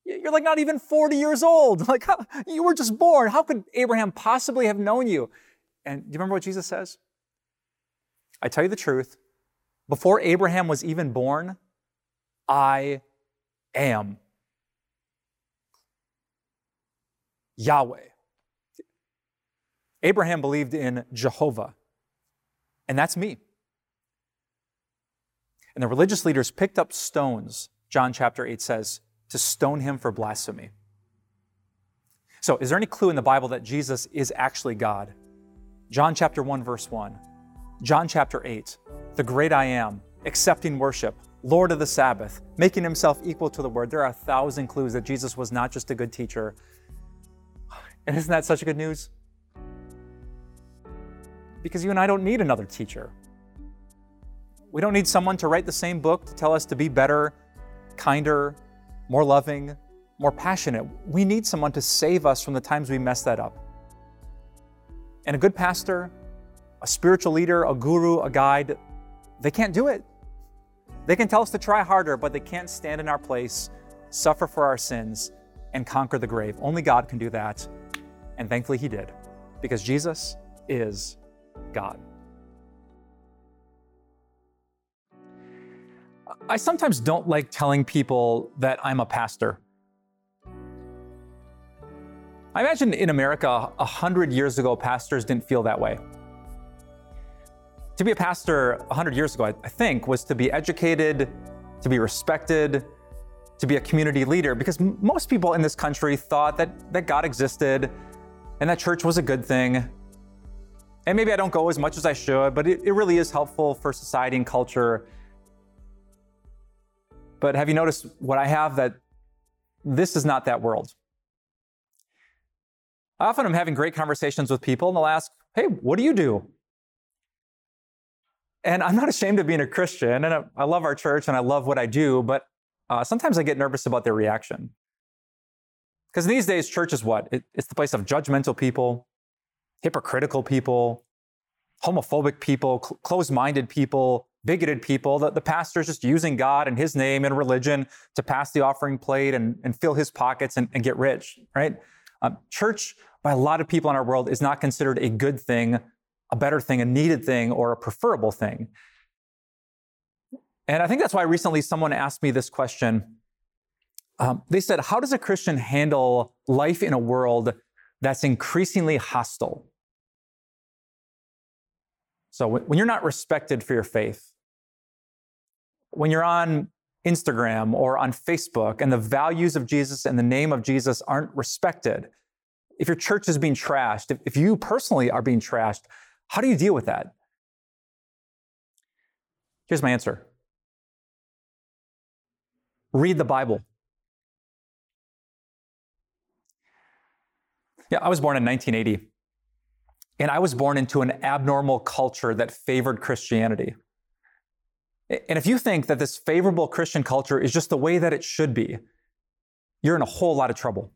you're 0.05 0.31
like 0.31 0.43
not 0.43 0.59
even 0.59 0.79
40 0.79 1.15
years 1.15 1.43
old. 1.43 1.87
Like, 1.93 2.05
you 2.47 2.63
were 2.63 2.73
just 2.73 2.97
born. 2.97 3.29
How 3.29 3.43
could 3.43 3.63
Abraham 3.73 4.11
possibly 4.11 4.65
have 4.67 4.79
known 4.79 5.07
you? 5.07 5.29
And 5.85 6.03
do 6.03 6.07
you 6.07 6.13
remember 6.13 6.33
what 6.33 6.43
Jesus 6.43 6.65
says? 6.65 6.97
I 8.41 8.49
tell 8.49 8.63
you 8.63 8.69
the 8.69 8.75
truth. 8.75 9.17
Before 9.87 10.19
Abraham 10.21 10.67
was 10.67 10.83
even 10.83 11.11
born, 11.11 11.57
I 12.47 13.01
am. 13.75 14.17
Yahweh. 17.57 17.99
Abraham 20.01 20.41
believed 20.41 20.73
in 20.73 21.05
Jehovah, 21.13 21.75
and 22.87 22.97
that's 22.97 23.15
me. 23.15 23.37
And 25.75 25.83
the 25.83 25.87
religious 25.87 26.25
leaders 26.25 26.51
picked 26.51 26.77
up 26.77 26.91
stones, 26.91 27.69
John 27.89 28.11
chapter 28.13 28.45
8 28.45 28.61
says, 28.61 29.01
to 29.29 29.37
stone 29.37 29.79
him 29.79 29.97
for 29.97 30.11
blasphemy. 30.11 30.69
So, 32.41 32.57
is 32.57 32.69
there 32.69 32.77
any 32.77 32.85
clue 32.85 33.09
in 33.09 33.15
the 33.15 33.21
Bible 33.21 33.47
that 33.49 33.63
Jesus 33.63 34.05
is 34.11 34.33
actually 34.35 34.75
God? 34.75 35.13
John 35.89 36.13
chapter 36.13 36.43
1, 36.43 36.63
verse 36.63 36.91
1. 36.91 37.17
John 37.81 38.07
chapter 38.07 38.45
8, 38.45 38.77
the 39.15 39.23
great 39.23 39.53
I 39.53 39.65
am, 39.65 40.01
accepting 40.25 40.79
worship, 40.79 41.15
Lord 41.43 41.71
of 41.71 41.79
the 41.79 41.85
Sabbath, 41.85 42.41
making 42.57 42.83
himself 42.83 43.19
equal 43.23 43.49
to 43.49 43.61
the 43.61 43.69
Word. 43.69 43.91
There 43.91 44.01
are 44.01 44.09
a 44.09 44.13
thousand 44.13 44.67
clues 44.67 44.93
that 44.93 45.03
Jesus 45.03 45.37
was 45.37 45.51
not 45.51 45.71
just 45.71 45.91
a 45.91 45.95
good 45.95 46.11
teacher, 46.11 46.55
and 48.07 48.17
isn't 48.17 48.31
that 48.31 48.45
such 48.45 48.63
good 48.65 48.77
news? 48.77 49.09
Because 51.61 51.83
you 51.83 51.89
and 51.89 51.99
I 51.99 52.07
don't 52.07 52.23
need 52.23 52.41
another 52.41 52.65
teacher. 52.65 53.09
We 54.71 54.81
don't 54.81 54.93
need 54.93 55.07
someone 55.07 55.37
to 55.37 55.47
write 55.47 55.65
the 55.65 55.71
same 55.71 55.99
book 55.99 56.25
to 56.25 56.33
tell 56.33 56.53
us 56.53 56.65
to 56.65 56.75
be 56.75 56.89
better, 56.89 57.33
kinder, 57.95 58.55
more 59.09 59.23
loving, 59.23 59.75
more 60.19 60.31
passionate. 60.31 60.85
We 61.05 61.25
need 61.25 61.45
someone 61.45 61.71
to 61.73 61.81
save 61.81 62.25
us 62.25 62.43
from 62.43 62.53
the 62.53 62.61
times 62.61 62.89
we 62.89 62.97
mess 62.97 63.23
that 63.23 63.39
up. 63.39 63.57
And 65.25 65.35
a 65.35 65.39
good 65.39 65.55
pastor, 65.55 66.11
a 66.81 66.87
spiritual 66.87 67.31
leader, 67.33 67.63
a 67.63 67.73
guru, 67.73 68.19
a 68.21 68.29
guide, 68.29 68.77
they 69.41 69.51
can't 69.51 69.73
do 69.73 69.87
it. 69.87 70.03
They 71.05 71.15
can 71.15 71.27
tell 71.27 71.41
us 71.41 71.49
to 71.51 71.57
try 71.57 71.83
harder, 71.83 72.17
but 72.17 72.33
they 72.33 72.39
can't 72.39 72.69
stand 72.69 73.01
in 73.01 73.09
our 73.09 73.17
place, 73.17 73.69
suffer 74.09 74.47
for 74.47 74.65
our 74.65 74.77
sins, 74.77 75.31
and 75.73 75.85
conquer 75.85 76.17
the 76.17 76.27
grave. 76.27 76.55
Only 76.61 76.81
God 76.81 77.07
can 77.07 77.17
do 77.17 77.29
that. 77.31 77.67
And 78.37 78.49
thankfully, 78.49 78.77
He 78.77 78.87
did, 78.87 79.11
because 79.61 79.83
Jesus 79.83 80.37
is 80.69 81.17
God. 81.73 81.99
I 86.49 86.57
sometimes 86.57 86.99
don't 86.99 87.27
like 87.27 87.49
telling 87.49 87.85
people 87.85 88.51
that 88.59 88.77
I'm 88.83 88.99
a 88.99 89.05
pastor. 89.05 89.59
I 92.53 92.61
imagine 92.61 92.93
in 92.93 93.09
America, 93.09 93.71
a 93.79 93.85
hundred 93.85 94.33
years 94.33 94.59
ago, 94.59 94.75
pastors 94.75 95.23
didn't 95.23 95.47
feel 95.47 95.63
that 95.63 95.79
way. 95.79 95.97
To 97.95 98.03
be 98.03 98.11
a 98.11 98.15
pastor 98.15 98.73
a 98.91 98.93
hundred 98.93 99.15
years 99.15 99.35
ago, 99.35 99.45
I 99.45 99.69
think, 99.69 100.07
was 100.07 100.25
to 100.25 100.35
be 100.35 100.51
educated, 100.51 101.29
to 101.81 101.89
be 101.89 101.97
respected, 101.97 102.83
to 103.57 103.65
be 103.65 103.77
a 103.77 103.81
community 103.81 104.25
leader, 104.25 104.53
because 104.53 104.79
most 104.79 105.29
people 105.29 105.53
in 105.53 105.61
this 105.61 105.75
country 105.75 106.17
thought 106.17 106.57
that, 106.57 106.91
that 106.91 107.07
God 107.07 107.23
existed 107.23 107.89
and 108.59 108.69
that 108.69 108.79
church 108.79 109.05
was 109.05 109.17
a 109.17 109.21
good 109.21 109.45
thing. 109.45 109.89
And 111.07 111.15
maybe 111.15 111.31
I 111.31 111.37
don't 111.37 111.51
go 111.51 111.69
as 111.69 111.79
much 111.79 111.97
as 111.97 112.05
I 112.05 112.13
should, 112.13 112.53
but 112.53 112.67
it, 112.67 112.81
it 112.83 112.91
really 112.91 113.17
is 113.17 113.31
helpful 113.31 113.73
for 113.73 113.93
society 113.93 114.35
and 114.35 114.45
culture. 114.45 115.05
But 117.43 117.55
have 117.55 117.67
you 117.67 117.75
noticed 117.75 118.05
what 118.19 118.37
I 118.37 118.47
have 118.47 118.77
that 118.77 118.93
this 119.83 120.15
is 120.15 120.23
not 120.23 120.45
that 120.45 120.61
world? 120.61 120.93
Often 123.19 123.47
I'm 123.47 123.53
having 123.53 123.73
great 123.73 123.93
conversations 123.93 124.49
with 124.49 124.61
people 124.61 124.87
and 124.87 124.95
they'll 124.95 125.05
ask, 125.05 125.29
Hey, 125.53 125.65
what 125.65 125.97
do 125.97 126.03
you 126.05 126.13
do? 126.13 126.47
And 128.63 128.81
I'm 128.81 128.95
not 128.95 129.09
ashamed 129.13 129.39
of 129.39 129.47
being 129.47 129.59
a 129.59 129.67
Christian, 129.67 130.23
and 130.23 130.45
I 130.55 130.63
love 130.63 130.85
our 130.85 130.95
church 130.95 131.27
and 131.27 131.35
I 131.35 131.41
love 131.41 131.67
what 131.67 131.77
I 131.77 131.85
do, 131.85 132.23
but 132.23 132.45
uh, 132.89 133.03
sometimes 133.03 133.37
I 133.37 133.43
get 133.43 133.57
nervous 133.57 133.85
about 133.85 134.05
their 134.05 134.13
reaction. 134.13 134.69
Because 136.13 136.25
these 136.25 136.45
days, 136.45 136.69
church 136.69 136.93
is 136.93 137.03
what? 137.03 137.27
It, 137.33 137.43
it's 137.53 137.67
the 137.67 137.75
place 137.75 137.93
of 137.93 138.05
judgmental 138.05 138.55
people, 138.55 139.05
hypocritical 139.81 140.43
people, 140.43 141.03
homophobic 141.83 142.39
people, 142.39 142.81
cl- 142.81 142.99
closed 143.03 143.31
minded 143.31 143.67
people, 143.67 144.29
bigoted 144.45 144.81
people. 144.81 145.19
that 145.19 145.35
the 145.35 145.41
pastor 145.41 145.79
is 145.79 145.87
just 145.87 146.03
using 146.03 146.35
God 146.35 146.67
and 146.67 146.77
his 146.77 146.95
name 146.95 147.25
and 147.25 147.37
religion 147.37 147.87
to 148.15 148.23
pass 148.23 148.51
the 148.51 148.61
offering 148.61 148.97
plate 148.97 149.33
and, 149.33 149.57
and 149.63 149.79
fill 149.79 149.93
his 149.93 150.11
pockets 150.11 150.57
and, 150.57 150.67
and 150.73 150.83
get 150.83 150.97
rich, 150.97 151.39
right? 151.55 151.77
Um, 152.21 152.37
church, 152.49 152.95
by 153.23 153.31
a 153.31 153.37
lot 153.37 153.61
of 153.61 153.67
people 153.67 153.89
in 153.89 153.95
our 153.95 154.03
world, 154.03 154.29
is 154.29 154.41
not 154.41 154.61
considered 154.61 154.99
a 154.99 155.09
good 155.09 155.39
thing, 155.39 155.79
a 156.31 156.35
better 156.35 156.59
thing, 156.59 156.81
a 156.81 156.85
needed 156.85 157.23
thing, 157.23 157.51
or 157.51 157.71
a 157.71 157.77
preferable 157.77 158.31
thing. 158.31 158.67
And 160.67 160.81
I 160.81 160.87
think 160.87 161.01
that's 161.01 161.13
why 161.13 161.23
recently 161.23 161.61
someone 161.61 161.93
asked 161.93 162.23
me 162.23 162.31
this 162.31 162.49
question 162.49 163.17
um, 164.19 164.43
they 164.49 164.59
said, 164.59 164.79
How 164.79 164.99
does 164.99 165.11
a 165.11 165.17
Christian 165.17 165.57
handle 165.57 166.35
life 166.47 166.83
in 166.83 166.93
a 166.93 166.99
world 166.99 167.53
that's 168.01 168.23
increasingly 168.23 168.97
hostile? 168.97 169.67
So, 172.29 172.47
when 172.47 172.77
you're 172.77 172.87
not 172.87 173.03
respected 173.03 173.63
for 173.63 173.73
your 173.73 173.83
faith, 173.83 174.32
when 175.97 176.11
you're 176.11 176.23
on 176.23 176.69
Instagram 177.05 177.73
or 177.73 177.97
on 177.97 178.11
Facebook 178.11 178.81
and 178.81 178.91
the 178.91 178.97
values 178.97 179.55
of 179.55 179.65
Jesus 179.65 180.05
and 180.05 180.17
the 180.17 180.23
name 180.23 180.51
of 180.51 180.61
Jesus 180.61 181.01
aren't 181.03 181.35
respected, 181.35 182.07
if 182.79 182.87
your 182.87 182.95
church 182.95 183.27
is 183.27 183.37
being 183.37 183.53
trashed, 183.53 184.11
if, 184.11 184.17
if 184.25 184.37
you 184.37 184.57
personally 184.57 185.11
are 185.11 185.21
being 185.21 185.39
trashed, 185.39 185.81
how 186.27 186.41
do 186.41 186.47
you 186.47 186.57
deal 186.57 186.73
with 186.73 186.85
that? 186.85 187.13
Here's 189.67 189.81
my 189.81 189.91
answer 189.91 190.27
read 192.91 193.17
the 193.17 193.25
Bible. 193.25 193.61
Yeah, 197.89 197.99
I 198.01 198.09
was 198.09 198.19
born 198.19 198.37
in 198.37 198.45
1980. 198.45 199.09
And 200.19 200.29
I 200.29 200.39
was 200.39 200.53
born 200.53 200.77
into 200.77 201.01
an 201.01 201.11
abnormal 201.23 201.79
culture 201.79 202.33
that 202.35 202.51
favored 202.51 203.01
Christianity. 203.01 203.75
And 205.29 205.37
if 205.37 205.45
you 205.45 205.57
think 205.57 205.87
that 205.87 205.99
this 205.99 206.17
favorable 206.17 206.67
Christian 206.67 207.03
culture 207.03 207.39
is 207.39 207.51
just 207.51 207.69
the 207.69 207.77
way 207.77 207.97
that 207.97 208.13
it 208.13 208.23
should 208.23 208.53
be, 208.53 208.77
you're 209.81 209.95
in 209.95 210.01
a 210.01 210.05
whole 210.05 210.35
lot 210.35 210.49
of 210.49 210.55
trouble. 210.55 210.91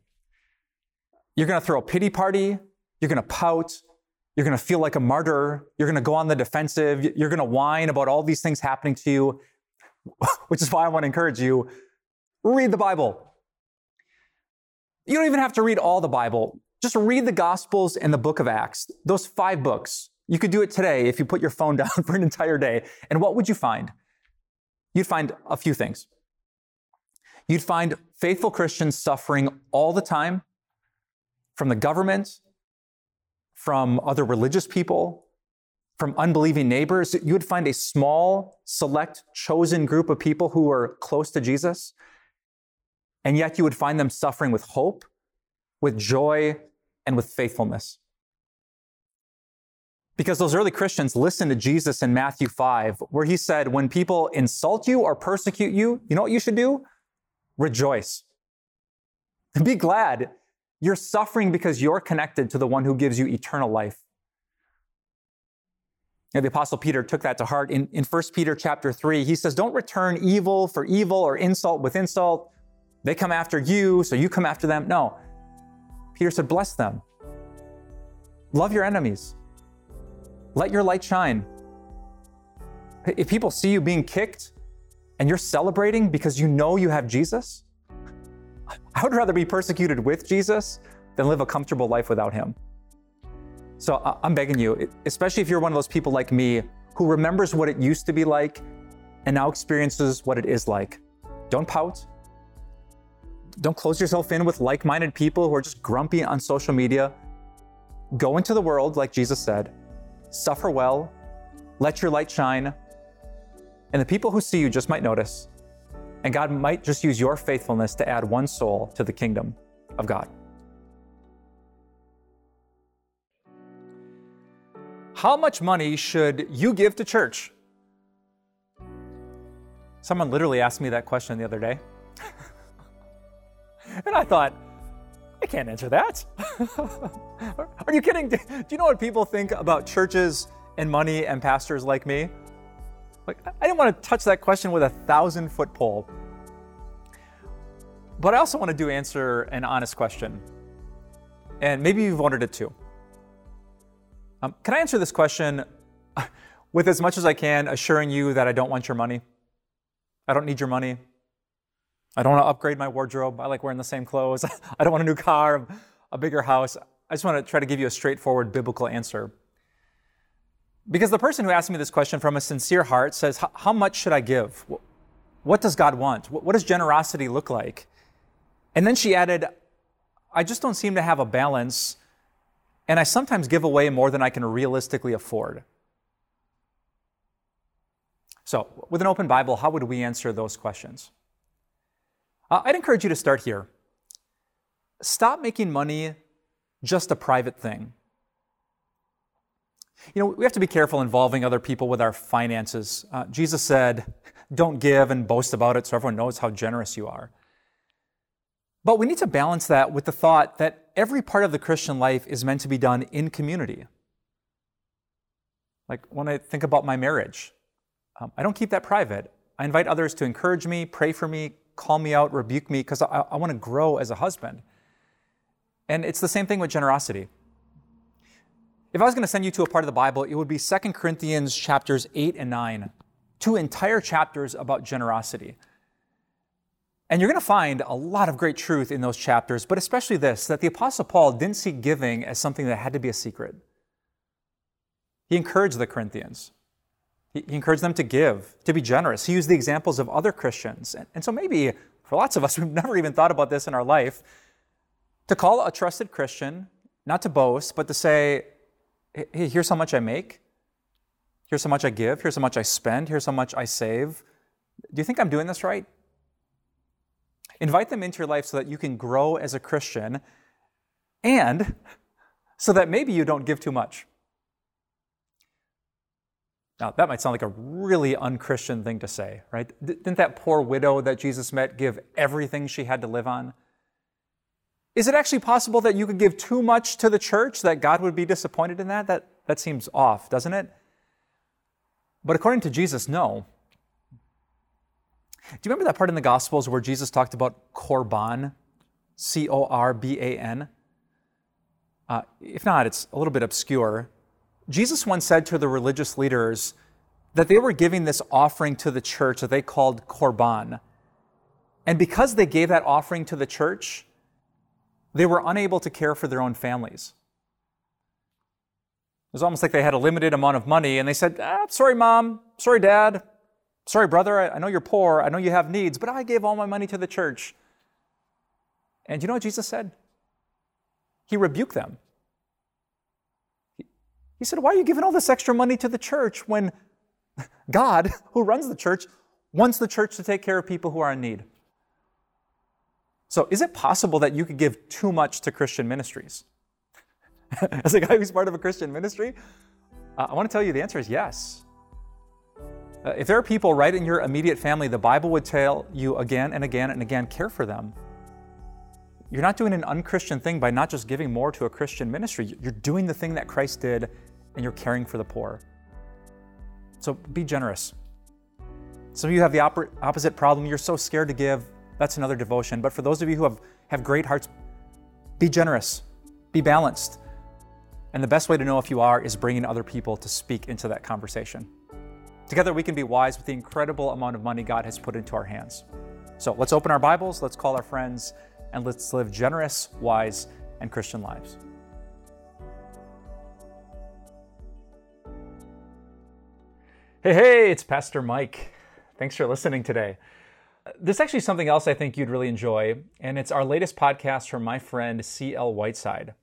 You're 1.36 1.46
going 1.46 1.60
to 1.60 1.64
throw 1.64 1.78
a 1.78 1.82
pity 1.82 2.10
party, 2.10 2.58
you're 3.00 3.08
going 3.08 3.16
to 3.16 3.28
pout, 3.28 3.72
you're 4.34 4.44
going 4.44 4.56
to 4.56 4.62
feel 4.62 4.78
like 4.78 4.96
a 4.96 5.00
martyr, 5.00 5.66
you're 5.78 5.86
going 5.86 5.96
to 5.96 6.00
go 6.00 6.14
on 6.14 6.28
the 6.28 6.36
defensive, 6.36 7.04
you're 7.16 7.28
going 7.28 7.38
to 7.38 7.44
whine 7.44 7.88
about 7.88 8.08
all 8.08 8.22
these 8.22 8.40
things 8.40 8.60
happening 8.60 8.94
to 8.94 9.10
you, 9.10 9.40
which 10.48 10.62
is 10.62 10.72
why 10.72 10.84
I 10.84 10.88
want 10.88 11.02
to 11.02 11.06
encourage 11.06 11.40
you 11.40 11.68
read 12.44 12.70
the 12.70 12.76
Bible. 12.76 13.32
You 15.06 15.14
don't 15.14 15.26
even 15.26 15.40
have 15.40 15.54
to 15.54 15.62
read 15.62 15.78
all 15.78 16.00
the 16.00 16.08
Bible. 16.08 16.60
Just 16.82 16.94
read 16.94 17.26
the 17.26 17.32
Gospels 17.32 17.96
and 17.96 18.12
the 18.12 18.18
book 18.18 18.38
of 18.38 18.46
Acts, 18.46 18.88
those 19.04 19.26
five 19.26 19.62
books. 19.62 20.10
You 20.28 20.38
could 20.38 20.50
do 20.50 20.62
it 20.62 20.70
today 20.70 21.06
if 21.06 21.18
you 21.18 21.24
put 21.24 21.40
your 21.40 21.50
phone 21.50 21.76
down 21.82 21.88
for 21.88 22.14
an 22.14 22.22
entire 22.22 22.58
day. 22.58 22.84
And 23.10 23.20
what 23.20 23.34
would 23.34 23.48
you 23.48 23.54
find? 23.54 23.90
You'd 24.94 25.06
find 25.06 25.32
a 25.48 25.56
few 25.56 25.74
things. 25.74 26.06
You'd 27.48 27.62
find 27.62 27.94
faithful 28.20 28.50
Christians 28.50 28.96
suffering 28.96 29.48
all 29.70 29.92
the 29.92 30.02
time 30.02 30.42
from 31.56 31.68
the 31.68 31.76
government, 31.76 32.40
from 33.54 34.00
other 34.04 34.24
religious 34.24 34.66
people, 34.66 35.26
from 35.98 36.14
unbelieving 36.16 36.68
neighbors. 36.68 37.14
You 37.24 37.32
would 37.32 37.44
find 37.44 37.66
a 37.66 37.72
small, 37.72 38.60
select, 38.64 39.24
chosen 39.34 39.86
group 39.86 40.10
of 40.10 40.18
people 40.18 40.50
who 40.50 40.70
are 40.70 40.96
close 41.00 41.30
to 41.32 41.40
Jesus. 41.40 41.94
And 43.24 43.36
yet 43.36 43.58
you 43.58 43.64
would 43.64 43.74
find 43.74 43.98
them 43.98 44.10
suffering 44.10 44.52
with 44.52 44.62
hope, 44.62 45.04
with 45.80 45.98
joy, 45.98 46.56
and 47.06 47.16
with 47.16 47.26
faithfulness. 47.26 47.98
Because 50.18 50.36
those 50.36 50.52
early 50.52 50.72
Christians 50.72 51.14
listened 51.14 51.50
to 51.52 51.54
Jesus 51.54 52.02
in 52.02 52.12
Matthew 52.12 52.48
5, 52.48 52.98
where 53.10 53.24
he 53.24 53.36
said, 53.36 53.68
When 53.68 53.88
people 53.88 54.26
insult 54.34 54.88
you 54.88 55.00
or 55.00 55.14
persecute 55.14 55.72
you, 55.72 56.02
you 56.08 56.16
know 56.16 56.22
what 56.22 56.32
you 56.32 56.40
should 56.40 56.56
do? 56.56 56.84
Rejoice. 57.56 58.24
Be 59.62 59.76
glad. 59.76 60.30
You're 60.80 60.96
suffering 60.96 61.52
because 61.52 61.80
you're 61.80 62.00
connected 62.00 62.50
to 62.50 62.58
the 62.58 62.66
one 62.66 62.84
who 62.84 62.96
gives 62.96 63.16
you 63.16 63.28
eternal 63.28 63.70
life. 63.70 63.96
And 66.34 66.44
the 66.44 66.48
apostle 66.48 66.78
Peter 66.78 67.04
took 67.04 67.22
that 67.22 67.38
to 67.38 67.44
heart 67.44 67.70
in, 67.70 67.88
in 67.92 68.02
1 68.02 68.22
Peter 68.34 68.56
chapter 68.56 68.92
3. 68.92 69.24
He 69.24 69.36
says, 69.36 69.54
Don't 69.54 69.72
return 69.72 70.18
evil 70.20 70.66
for 70.66 70.84
evil 70.84 71.18
or 71.18 71.36
insult 71.36 71.80
with 71.80 71.94
insult. 71.94 72.50
They 73.04 73.14
come 73.14 73.30
after 73.30 73.60
you, 73.60 74.02
so 74.02 74.16
you 74.16 74.28
come 74.28 74.44
after 74.44 74.66
them. 74.66 74.88
No. 74.88 75.16
Peter 76.14 76.32
said, 76.32 76.48
Bless 76.48 76.74
them. 76.74 77.02
Love 78.52 78.72
your 78.72 78.82
enemies. 78.82 79.36
Let 80.58 80.72
your 80.72 80.82
light 80.82 81.04
shine. 81.04 81.46
If 83.16 83.28
people 83.28 83.48
see 83.48 83.70
you 83.70 83.80
being 83.80 84.02
kicked 84.02 84.54
and 85.20 85.28
you're 85.28 85.38
celebrating 85.38 86.10
because 86.10 86.40
you 86.40 86.48
know 86.48 86.74
you 86.74 86.88
have 86.88 87.06
Jesus, 87.06 87.62
I 88.92 89.04
would 89.04 89.14
rather 89.14 89.32
be 89.32 89.44
persecuted 89.44 90.00
with 90.00 90.28
Jesus 90.28 90.80
than 91.14 91.28
live 91.28 91.40
a 91.40 91.46
comfortable 91.46 91.86
life 91.86 92.08
without 92.08 92.34
him. 92.34 92.56
So 93.78 94.02
I'm 94.24 94.34
begging 94.34 94.58
you, 94.58 94.90
especially 95.06 95.42
if 95.42 95.48
you're 95.48 95.60
one 95.60 95.70
of 95.70 95.76
those 95.76 95.86
people 95.86 96.10
like 96.10 96.32
me 96.32 96.62
who 96.96 97.06
remembers 97.06 97.54
what 97.54 97.68
it 97.68 97.78
used 97.78 98.04
to 98.06 98.12
be 98.12 98.24
like 98.24 98.60
and 99.26 99.34
now 99.36 99.48
experiences 99.48 100.26
what 100.26 100.38
it 100.38 100.46
is 100.46 100.66
like. 100.66 100.98
Don't 101.50 101.68
pout. 101.68 102.04
Don't 103.60 103.76
close 103.76 104.00
yourself 104.00 104.32
in 104.32 104.44
with 104.44 104.58
like 104.60 104.84
minded 104.84 105.14
people 105.14 105.48
who 105.48 105.54
are 105.54 105.62
just 105.62 105.80
grumpy 105.82 106.24
on 106.24 106.40
social 106.40 106.74
media. 106.74 107.12
Go 108.16 108.38
into 108.38 108.54
the 108.54 108.62
world, 108.62 108.96
like 108.96 109.12
Jesus 109.12 109.38
said, 109.38 109.72
suffer 110.30 110.70
well, 110.70 111.12
let 111.78 112.02
your 112.02 112.10
light 112.10 112.30
shine, 112.30 112.72
and 113.92 114.00
the 114.00 114.06
people 114.06 114.30
who 114.30 114.40
see 114.40 114.60
you 114.60 114.68
just 114.68 114.88
might 114.88 115.02
notice. 115.02 115.48
And 116.24 116.34
God 116.34 116.50
might 116.50 116.82
just 116.82 117.04
use 117.04 117.18
your 117.18 117.36
faithfulness 117.36 117.94
to 117.96 118.08
add 118.08 118.24
one 118.24 118.46
soul 118.46 118.88
to 118.96 119.04
the 119.04 119.12
kingdom 119.12 119.54
of 119.98 120.06
God. 120.06 120.28
How 125.14 125.36
much 125.36 125.60
money 125.60 125.96
should 125.96 126.46
you 126.50 126.72
give 126.72 126.94
to 126.96 127.04
church? 127.04 127.52
Someone 130.00 130.30
literally 130.30 130.60
asked 130.60 130.80
me 130.80 130.88
that 130.90 131.06
question 131.06 131.38
the 131.38 131.44
other 131.44 131.58
day. 131.58 131.78
and 134.06 134.14
I 134.14 134.24
thought, 134.24 134.54
I 135.42 135.46
can't 135.46 135.68
answer 135.68 135.88
that. 135.88 136.24
Are 137.86 137.92
you 137.92 138.02
kidding? 138.02 138.28
Do 138.28 138.38
you 138.70 138.76
know 138.76 138.84
what 138.84 138.98
people 138.98 139.24
think 139.24 139.52
about 139.52 139.86
churches 139.86 140.48
and 140.76 140.90
money 140.90 141.26
and 141.26 141.40
pastors 141.40 141.84
like 141.84 142.06
me? 142.06 142.28
Like, 143.26 143.38
I 143.60 143.66
didn't 143.66 143.78
want 143.78 143.94
to 144.02 144.08
touch 144.08 144.24
that 144.24 144.40
question 144.40 144.72
with 144.72 144.82
a 144.82 144.88
thousand 144.88 145.50
foot 145.50 145.72
pole. 145.74 146.08
But 148.20 148.34
I 148.34 148.38
also 148.38 148.58
want 148.58 148.70
to 148.70 148.76
do 148.76 148.90
answer 148.90 149.42
an 149.42 149.64
honest 149.64 149.96
question. 149.96 150.40
And 151.60 151.82
maybe 151.82 152.02
you've 152.02 152.18
wondered 152.18 152.42
it 152.42 152.52
too. 152.52 152.72
Um, 154.42 154.54
can 154.62 154.74
I 154.74 154.78
answer 154.78 154.98
this 154.98 155.12
question 155.12 155.64
with 156.72 156.88
as 156.88 157.00
much 157.00 157.18
as 157.18 157.24
I 157.24 157.34
can, 157.34 157.68
assuring 157.68 158.10
you 158.10 158.34
that 158.34 158.48
I 158.48 158.52
don't 158.52 158.70
want 158.70 158.88
your 158.88 158.94
money? 158.94 159.20
I 160.26 160.34
don't 160.34 160.46
need 160.46 160.60
your 160.60 160.68
money. 160.68 160.96
I 162.18 162.24
don't 162.24 162.32
want 162.32 162.42
to 162.42 162.48
upgrade 162.48 162.78
my 162.78 162.88
wardrobe. 162.88 163.38
I 163.38 163.46
like 163.46 163.62
wearing 163.62 163.78
the 163.78 163.84
same 163.84 164.04
clothes. 164.04 164.44
I 164.78 164.82
don't 164.82 164.90
want 164.90 165.02
a 165.02 165.06
new 165.06 165.14
car, 165.14 165.68
a 166.10 166.18
bigger 166.18 166.42
house. 166.42 166.76
I 166.76 167.14
just 167.14 167.24
want 167.24 167.46
to 167.46 167.48
try 167.48 167.60
to 167.60 167.66
give 167.66 167.78
you 167.78 167.86
a 167.86 167.90
straightforward 167.90 168.50
biblical 168.50 168.88
answer. 168.88 169.30
Because 170.90 171.10
the 171.10 171.18
person 171.18 171.44
who 171.44 171.52
asked 171.52 171.70
me 171.70 171.76
this 171.76 171.92
question 171.92 172.18
from 172.18 172.36
a 172.36 172.40
sincere 172.40 172.82
heart 172.82 173.14
says, 173.14 173.38
How 173.54 173.72
much 173.72 173.94
should 173.94 174.12
I 174.12 174.20
give? 174.20 174.66
What 175.44 175.60
does 175.60 175.76
God 175.76 175.94
want? 175.94 176.28
What 176.28 176.54
does 176.54 176.64
generosity 176.64 177.28
look 177.28 177.50
like? 177.50 177.86
And 178.74 178.84
then 178.84 178.96
she 178.96 179.14
added, 179.14 179.44
I 180.34 180.42
just 180.42 180.60
don't 180.60 180.74
seem 180.74 180.96
to 180.96 181.02
have 181.02 181.20
a 181.20 181.24
balance 181.24 181.98
and 182.88 182.98
I 182.98 183.04
sometimes 183.04 183.46
give 183.46 183.62
away 183.62 183.90
more 183.90 184.10
than 184.10 184.22
I 184.22 184.30
can 184.30 184.44
realistically 184.44 185.12
afford. 185.12 185.62
So, 188.44 188.66
with 188.90 189.02
an 189.02 189.06
open 189.06 189.28
Bible, 189.28 189.54
how 189.54 189.70
would 189.70 189.84
we 189.84 190.02
answer 190.02 190.32
those 190.32 190.56
questions? 190.56 191.12
Uh, 192.50 192.62
I'd 192.64 192.74
encourage 192.74 193.04
you 193.04 193.08
to 193.08 193.16
start 193.16 193.42
here. 193.42 193.68
Stop 195.02 195.40
making 195.40 195.70
money 195.70 196.14
just 196.82 197.10
a 197.10 197.16
private 197.16 197.58
thing. 197.58 197.92
You 200.14 200.22
know, 200.22 200.26
we 200.26 200.44
have 200.44 200.52
to 200.52 200.60
be 200.60 200.66
careful 200.66 201.00
involving 201.00 201.44
other 201.44 201.58
people 201.58 201.88
with 201.88 202.00
our 202.00 202.12
finances. 202.12 203.04
Uh, 203.12 203.24
Jesus 203.26 203.62
said, 203.62 204.12
Don't 204.54 204.78
give 204.78 205.10
and 205.10 205.26
boast 205.26 205.52
about 205.52 205.76
it 205.76 205.86
so 205.86 205.96
everyone 205.96 206.16
knows 206.16 206.38
how 206.38 206.50
generous 206.50 206.96
you 206.96 207.06
are. 207.06 207.30
But 208.84 208.98
we 208.98 209.06
need 209.06 209.18
to 209.18 209.26
balance 209.26 209.66
that 209.66 209.92
with 209.92 210.04
the 210.04 210.12
thought 210.12 210.58
that 210.58 210.88
every 210.96 211.20
part 211.20 211.44
of 211.44 211.52
the 211.52 211.58
Christian 211.58 211.98
life 211.98 212.26
is 212.26 212.44
meant 212.44 212.60
to 212.62 212.68
be 212.68 212.78
done 212.78 213.02
in 213.02 213.28
community. 213.28 213.86
Like 215.88 216.06
when 216.10 216.28
I 216.28 216.38
think 216.38 216.62
about 216.62 216.84
my 216.84 216.96
marriage, 216.96 217.52
um, 218.20 218.32
I 218.36 218.42
don't 218.42 218.54
keep 218.54 218.70
that 218.70 218.82
private. 218.82 219.32
I 219.58 219.64
invite 219.64 219.86
others 219.86 220.14
to 220.14 220.24
encourage 220.24 220.66
me, 220.66 220.86
pray 220.86 221.12
for 221.12 221.26
me, 221.26 221.54
call 221.78 221.98
me 221.98 222.12
out, 222.12 222.32
rebuke 222.34 222.68
me, 222.68 222.80
because 222.80 223.00
I, 223.00 223.24
I 223.30 223.36
want 223.36 223.50
to 223.50 223.58
grow 223.58 223.96
as 223.96 224.10
a 224.10 224.16
husband. 224.16 224.62
And 225.88 226.04
it's 226.04 226.20
the 226.20 226.28
same 226.28 226.46
thing 226.46 226.58
with 226.58 226.70
generosity. 226.70 227.28
If 228.92 229.00
I 229.00 229.04
was 229.04 229.14
going 229.14 229.22
to 229.22 229.28
send 229.28 229.44
you 229.44 229.50
to 229.52 229.62
a 229.62 229.66
part 229.66 229.84
of 229.84 229.86
the 229.86 229.92
Bible, 229.92 230.24
it 230.24 230.34
would 230.34 230.48
be 230.48 230.58
2 230.58 230.78
Corinthians 230.92 231.56
chapters 231.56 232.06
8 232.14 232.34
and 232.36 232.50
9, 232.50 232.90
two 233.38 233.56
entire 233.56 234.00
chapters 234.00 234.54
about 234.54 234.82
generosity. 234.82 235.56
And 237.08 237.20
you're 237.20 237.30
going 237.30 237.40
to 237.40 237.46
find 237.46 237.82
a 237.86 237.94
lot 237.94 238.28
of 238.28 238.36
great 238.36 238.56
truth 238.56 238.92
in 238.92 239.00
those 239.00 239.16
chapters, 239.16 239.64
but 239.64 239.78
especially 239.78 240.18
this 240.18 240.46
that 240.46 240.60
the 240.60 240.66
Apostle 240.66 241.04
Paul 241.04 241.32
didn't 241.32 241.56
see 241.56 241.72
giving 241.72 242.24
as 242.24 242.38
something 242.38 242.66
that 242.66 242.76
had 242.76 242.92
to 242.92 242.98
be 242.98 243.08
a 243.08 243.14
secret. 243.14 243.54
He 245.28 245.36
encouraged 245.36 245.78
the 245.78 245.86
Corinthians. 245.86 246.52
He 247.34 247.44
encouraged 247.48 247.82
them 247.82 247.94
to 247.94 248.02
give, 248.02 248.54
to 248.64 248.72
be 248.72 248.80
generous. 248.80 249.26
He 249.26 249.32
used 249.34 249.48
the 249.48 249.54
examples 249.54 249.98
of 249.98 250.08
other 250.08 250.32
Christians. 250.32 250.96
And 251.14 251.22
so 251.22 251.30
maybe 251.30 251.72
for 252.08 252.16
lots 252.16 252.36
of 252.36 252.44
us, 252.44 252.58
we've 252.58 252.68
never 252.68 252.96
even 252.96 253.12
thought 253.12 253.30
about 253.30 253.50
this 253.50 253.66
in 253.68 253.74
our 253.74 253.84
life, 253.84 254.22
to 255.26 255.36
call 255.36 255.64
a 255.64 255.70
trusted 255.70 256.10
Christian, 256.10 256.68
not 257.04 257.22
to 257.22 257.28
boast, 257.28 257.76
but 257.76 257.86
to 257.88 257.94
say, 257.94 258.46
hey, 259.14 259.48
here's 259.48 259.68
how 259.68 259.76
much 259.76 259.92
I 259.92 260.00
make. 260.00 260.40
Here's 261.48 261.64
how 261.64 261.70
much 261.70 261.84
I 261.84 261.90
give. 261.90 262.22
Here's 262.22 262.34
how 262.34 262.42
much 262.42 262.56
I 262.56 262.62
spend. 262.62 263.08
Here's 263.08 263.26
how 263.26 263.32
much 263.32 263.54
I 263.54 263.64
save. 263.64 264.22
Do 264.92 265.00
you 265.00 265.04
think 265.04 265.20
I'm 265.20 265.28
doing 265.28 265.46
this 265.46 265.62
right? 265.64 265.84
Invite 267.60 267.90
them 267.90 268.02
into 268.02 268.18
your 268.18 268.26
life 268.26 268.46
so 268.46 268.56
that 268.56 268.68
you 268.68 268.78
can 268.78 268.96
grow 268.96 269.36
as 269.36 269.52
a 269.52 269.60
Christian 269.60 270.20
and 271.24 271.74
so 272.56 272.72
that 272.72 272.88
maybe 272.88 273.12
you 273.12 273.24
don't 273.24 273.44
give 273.44 273.60
too 273.60 273.72
much. 273.72 274.06
Now, 276.80 276.92
that 276.92 277.08
might 277.08 277.20
sound 277.20 277.34
like 277.34 277.42
a 277.42 277.48
really 277.48 278.14
unchristian 278.14 278.84
thing 278.84 279.00
to 279.00 279.08
say, 279.08 279.42
right? 279.50 279.70
Didn't 279.84 280.16
that 280.16 280.36
poor 280.36 280.62
widow 280.62 281.00
that 281.00 281.18
Jesus 281.18 281.52
met 281.52 281.76
give 281.76 281.98
everything 282.16 282.68
she 282.68 282.84
had 282.84 283.00
to 283.00 283.08
live 283.08 283.26
on? 283.26 283.52
Is 284.94 285.08
it 285.08 285.14
actually 285.14 285.40
possible 285.40 285.80
that 285.80 285.96
you 285.96 286.06
could 286.06 286.18
give 286.18 286.36
too 286.36 286.62
much 286.62 286.96
to 286.98 287.10
the 287.10 287.18
church, 287.18 287.62
that 287.62 287.80
God 287.80 288.00
would 288.00 288.14
be 288.14 288.24
disappointed 288.24 288.78
in 288.78 288.88
that? 288.88 289.06
That, 289.08 289.26
that 289.46 289.58
seems 289.58 289.88
off, 289.92 290.30
doesn't 290.30 290.52
it? 290.52 290.72
But 292.24 292.36
according 292.36 292.60
to 292.62 292.70
Jesus, 292.70 293.08
no. 293.08 293.46
Do 295.50 295.56
you 295.64 295.70
remember 295.70 295.84
that 295.84 295.96
part 295.96 296.10
in 296.10 296.14
the 296.14 296.20
Gospels 296.20 296.68
where 296.68 296.80
Jesus 296.80 297.10
talked 297.10 297.34
about 297.34 297.72
corban? 297.72 298.52
C 299.16 299.48
O 299.48 299.64
R 299.64 299.94
B 299.94 300.18
A 300.20 300.38
N? 300.38 300.68
Uh, 302.08 302.22
if 302.40 302.64
not, 302.64 302.86
it's 302.86 303.08
a 303.12 303.18
little 303.18 303.32
bit 303.32 303.42
obscure. 303.42 304.10
Jesus 304.70 305.06
once 305.06 305.24
said 305.24 305.46
to 305.46 305.58
the 305.58 305.68
religious 305.68 306.18
leaders 306.18 306.74
that 307.34 307.48
they 307.48 307.58
were 307.58 307.72
giving 307.72 308.04
this 308.04 308.20
offering 308.30 308.76
to 308.76 308.90
the 308.90 309.00
church 309.00 309.40
that 309.40 309.50
they 309.50 309.62
called 309.62 310.06
corban. 310.08 310.80
And 311.86 311.98
because 311.98 312.34
they 312.34 312.46
gave 312.46 312.68
that 312.68 312.84
offering 312.84 313.24
to 313.26 313.36
the 313.36 313.46
church, 313.46 314.06
they 315.14 315.26
were 315.26 315.42
unable 315.44 315.80
to 315.80 315.90
care 315.90 316.14
for 316.14 316.28
their 316.28 316.42
own 316.42 316.54
families. 316.54 317.14
It 319.28 319.34
was 319.34 319.42
almost 319.42 319.62
like 319.62 319.72
they 319.72 319.82
had 319.82 319.94
a 319.94 319.98
limited 319.98 320.32
amount 320.34 320.56
of 320.56 320.66
money 320.66 320.98
and 320.98 321.08
they 321.08 321.14
said, 321.14 321.38
ah, 321.40 321.66
Sorry, 321.68 321.94
mom. 321.94 322.40
Sorry, 322.58 322.80
dad. 322.80 323.22
Sorry, 323.86 324.06
brother, 324.06 324.52
I 324.52 324.58
know 324.58 324.66
you're 324.66 324.80
poor. 324.80 325.22
I 325.22 325.28
know 325.28 325.38
you 325.38 325.50
have 325.50 325.70
needs, 325.70 325.96
but 325.96 326.08
I 326.10 326.22
gave 326.22 326.44
all 326.44 326.56
my 326.56 326.66
money 326.66 326.86
to 326.88 326.98
the 326.98 327.06
church. 327.06 327.54
And 329.06 329.22
you 329.22 329.26
know 329.26 329.34
what 329.34 329.42
Jesus 329.42 329.66
said? 329.66 329.92
He 331.26 331.36
rebuked 331.36 331.74
them. 331.74 331.98
He 334.38 334.44
said, 334.44 334.60
Why 334.60 334.70
are 334.70 334.76
you 334.76 334.84
giving 334.84 335.04
all 335.04 335.12
this 335.12 335.28
extra 335.28 335.54
money 335.54 335.76
to 335.78 335.88
the 335.88 335.98
church 335.98 336.46
when 336.46 336.72
God, 337.70 338.10
who 338.32 338.42
runs 338.42 338.68
the 338.68 338.76
church, 338.76 339.06
wants 339.52 339.78
the 339.78 339.88
church 339.88 340.16
to 340.16 340.22
take 340.22 340.42
care 340.42 340.58
of 340.58 340.66
people 340.66 340.90
who 340.90 341.00
are 341.00 341.12
in 341.12 341.20
need? 341.20 341.44
So, 343.28 343.46
is 343.50 343.60
it 343.60 343.74
possible 343.74 344.18
that 344.20 344.34
you 344.34 344.44
could 344.44 344.56
give 344.56 344.88
too 344.88 345.12
much 345.12 345.40
to 345.42 345.52
Christian 345.52 345.86
ministries? 345.86 346.44
as 347.84 347.94
a 347.94 348.00
guy 348.00 348.16
who's 348.16 348.30
part 348.30 348.48
of 348.48 348.54
a 348.54 348.58
Christian 348.58 348.92
ministry? 348.92 349.34
Uh, 350.16 350.26
I 350.30 350.34
want 350.34 350.50
to 350.50 350.52
tell 350.52 350.62
you 350.62 350.72
the 350.72 350.82
answer 350.82 350.98
is 350.98 351.08
yes. 351.08 351.64
Uh, 353.04 353.10
if 353.10 353.26
there 353.26 353.38
are 353.38 353.42
people 353.42 353.74
right 353.74 353.94
in 353.94 354.04
your 354.04 354.20
immediate 354.20 354.58
family, 354.58 354.88
the 354.88 354.98
Bible 354.98 355.30
would 355.30 355.44
tell 355.44 355.86
you 355.92 356.16
again 356.16 356.52
and 356.52 356.64
again 356.64 356.90
and 356.90 357.00
again 357.00 357.26
care 357.26 357.48
for 357.48 357.64
them. 357.64 357.92
You're 359.30 359.42
not 359.42 359.56
doing 359.56 359.72
an 359.72 359.84
unchristian 359.84 360.40
thing 360.40 360.58
by 360.58 360.70
not 360.70 360.88
just 360.90 361.06
giving 361.06 361.32
more 361.32 361.52
to 361.52 361.66
a 361.66 361.70
Christian 361.70 362.10
ministry. 362.10 362.56
You're 362.60 362.72
doing 362.72 363.06
the 363.06 363.14
thing 363.14 363.34
that 363.34 363.46
Christ 363.46 363.80
did 363.80 364.10
and 364.58 364.64
you're 364.64 364.72
caring 364.72 365.06
for 365.06 365.18
the 365.18 365.24
poor. 365.24 365.60
So 366.98 367.14
be 367.14 367.44
generous. 367.44 367.94
Some 369.12 369.30
of 369.30 369.34
you 369.34 369.40
have 369.40 369.52
the 369.52 369.60
op- 369.60 369.78
opposite 370.02 370.34
problem. 370.34 370.66
You're 370.66 370.78
so 370.78 370.96
scared 370.96 371.28
to 371.28 371.34
give. 371.34 371.64
That's 371.96 372.16
another 372.16 372.34
devotion. 372.34 372.80
But 372.80 372.92
for 372.92 373.02
those 373.02 373.22
of 373.22 373.28
you 373.28 373.36
who 373.36 373.44
have, 373.44 373.60
have 373.86 374.02
great 374.02 374.26
hearts, 374.26 374.48
be 375.38 375.48
generous, 375.48 376.02
be 376.50 376.60
balanced. 376.60 377.20
And 378.14 378.20
the 378.20 378.26
best 378.26 378.48
way 378.48 378.56
to 378.56 378.64
know 378.64 378.78
if 378.78 378.90
you 378.90 379.00
are 379.00 379.22
is 379.22 379.36
bringing 379.36 379.64
other 379.64 379.84
people 379.84 380.16
to 380.16 380.28
speak 380.28 380.68
into 380.68 380.88
that 380.88 381.04
conversation. 381.04 381.68
Together, 382.48 382.72
we 382.72 382.82
can 382.82 382.96
be 382.96 383.04
wise 383.04 383.36
with 383.36 383.46
the 383.46 383.52
incredible 383.52 384.10
amount 384.10 384.34
of 384.34 384.42
money 384.42 384.64
God 384.64 384.84
has 384.84 384.98
put 384.98 385.14
into 385.14 385.36
our 385.36 385.44
hands. 385.44 385.84
So 386.38 386.52
let's 386.58 386.72
open 386.72 386.90
our 386.90 386.98
Bibles, 386.98 387.42
let's 387.42 387.54
call 387.54 387.76
our 387.76 387.82
friends, 387.84 388.32
and 388.72 388.84
let's 388.84 389.12
live 389.12 389.30
generous, 389.30 389.90
wise, 390.00 390.48
and 390.80 390.90
Christian 390.90 391.22
lives. 391.22 391.58
Hey, 397.20 397.34
hey, 397.34 397.70
it's 397.72 397.82
Pastor 397.82 398.22
Mike. 398.22 398.72
Thanks 399.18 399.34
for 399.34 399.44
listening 399.48 399.82
today. 399.82 400.18
This 401.00 401.16
is 401.16 401.20
actually 401.20 401.40
something 401.40 401.66
else 401.66 401.88
I 401.88 401.94
think 401.94 402.16
you'd 402.16 402.30
really 402.30 402.46
enjoy, 402.46 402.98
and 403.18 403.36
it's 403.36 403.50
our 403.50 403.64
latest 403.64 403.96
podcast 403.96 404.48
from 404.48 404.62
my 404.62 404.78
friend 404.78 405.24
C.L. 405.24 405.74
Whiteside. 405.74 406.34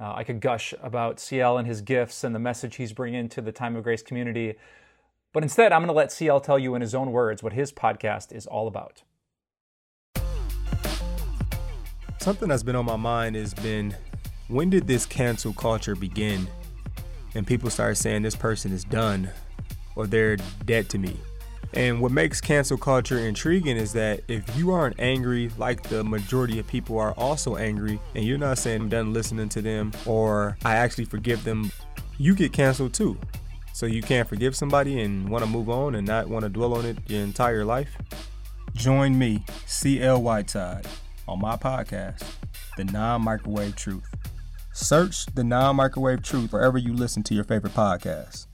Uh, 0.00 0.14
I 0.14 0.24
could 0.24 0.40
gush 0.40 0.74
about 0.82 1.20
CL 1.20 1.58
and 1.58 1.68
his 1.68 1.82
gifts 1.82 2.24
and 2.24 2.34
the 2.34 2.40
message 2.40 2.74
he's 2.74 2.92
bringing 2.92 3.28
to 3.28 3.40
the 3.40 3.52
Time 3.52 3.76
of 3.76 3.84
Grace 3.84 4.02
community, 4.02 4.56
but 5.32 5.44
instead, 5.44 5.70
I'm 5.70 5.82
going 5.82 5.86
to 5.86 5.92
let 5.92 6.10
CL 6.10 6.40
tell 6.40 6.58
you 6.58 6.74
in 6.74 6.82
his 6.82 6.96
own 6.96 7.12
words 7.12 7.40
what 7.40 7.52
his 7.52 7.72
podcast 7.72 8.32
is 8.32 8.44
all 8.44 8.66
about. 8.66 9.04
Something 12.18 12.48
that's 12.48 12.64
been 12.64 12.74
on 12.74 12.86
my 12.86 12.96
mind 12.96 13.36
has 13.36 13.54
been 13.54 13.94
when 14.48 14.68
did 14.68 14.88
this 14.88 15.06
cancel 15.06 15.52
culture 15.52 15.94
begin? 15.94 16.48
And 17.36 17.46
people 17.46 17.70
start 17.70 17.96
saying 17.96 18.22
this 18.22 18.34
person 18.34 18.72
is 18.72 18.82
done 18.82 19.30
or 19.98 20.06
they're 20.06 20.36
dead 20.64 20.88
to 20.90 20.98
me. 20.98 21.16
And 21.74 22.00
what 22.00 22.12
makes 22.12 22.40
cancel 22.40 22.78
culture 22.78 23.18
intriguing 23.18 23.76
is 23.76 23.92
that 23.92 24.22
if 24.28 24.56
you 24.56 24.72
aren't 24.72 24.98
angry 24.98 25.50
like 25.58 25.82
the 25.82 26.02
majority 26.02 26.58
of 26.58 26.66
people 26.66 26.98
are 26.98 27.12
also 27.12 27.56
angry, 27.56 28.00
and 28.14 28.24
you're 28.24 28.38
not 28.38 28.56
saying 28.56 28.82
I'm 28.82 28.88
done 28.88 29.12
listening 29.12 29.50
to 29.50 29.60
them 29.60 29.92
or 30.06 30.56
I 30.64 30.76
actually 30.76 31.04
forgive 31.04 31.44
them, 31.44 31.70
you 32.16 32.34
get 32.34 32.52
canceled 32.52 32.94
too. 32.94 33.18
So 33.74 33.86
you 33.86 34.02
can't 34.02 34.26
forgive 34.28 34.56
somebody 34.56 35.02
and 35.02 35.28
want 35.28 35.44
to 35.44 35.50
move 35.50 35.68
on 35.68 35.94
and 35.94 36.06
not 36.06 36.28
want 36.28 36.44
to 36.44 36.48
dwell 36.48 36.74
on 36.74 36.86
it 36.86 36.98
your 37.06 37.22
entire 37.22 37.64
life? 37.64 37.96
Join 38.74 39.18
me, 39.18 39.44
CL 39.66 40.22
Whiteside, 40.22 40.86
on 41.28 41.40
my 41.40 41.56
podcast, 41.56 42.24
The 42.76 42.84
Non 42.84 43.22
Microwave 43.22 43.76
Truth. 43.76 44.08
Search 44.72 45.26
The 45.26 45.44
Non 45.44 45.76
Microwave 45.76 46.22
Truth 46.22 46.52
wherever 46.52 46.78
you 46.78 46.92
listen 46.92 47.22
to 47.24 47.34
your 47.34 47.44
favorite 47.44 47.74
podcasts. 47.74 48.47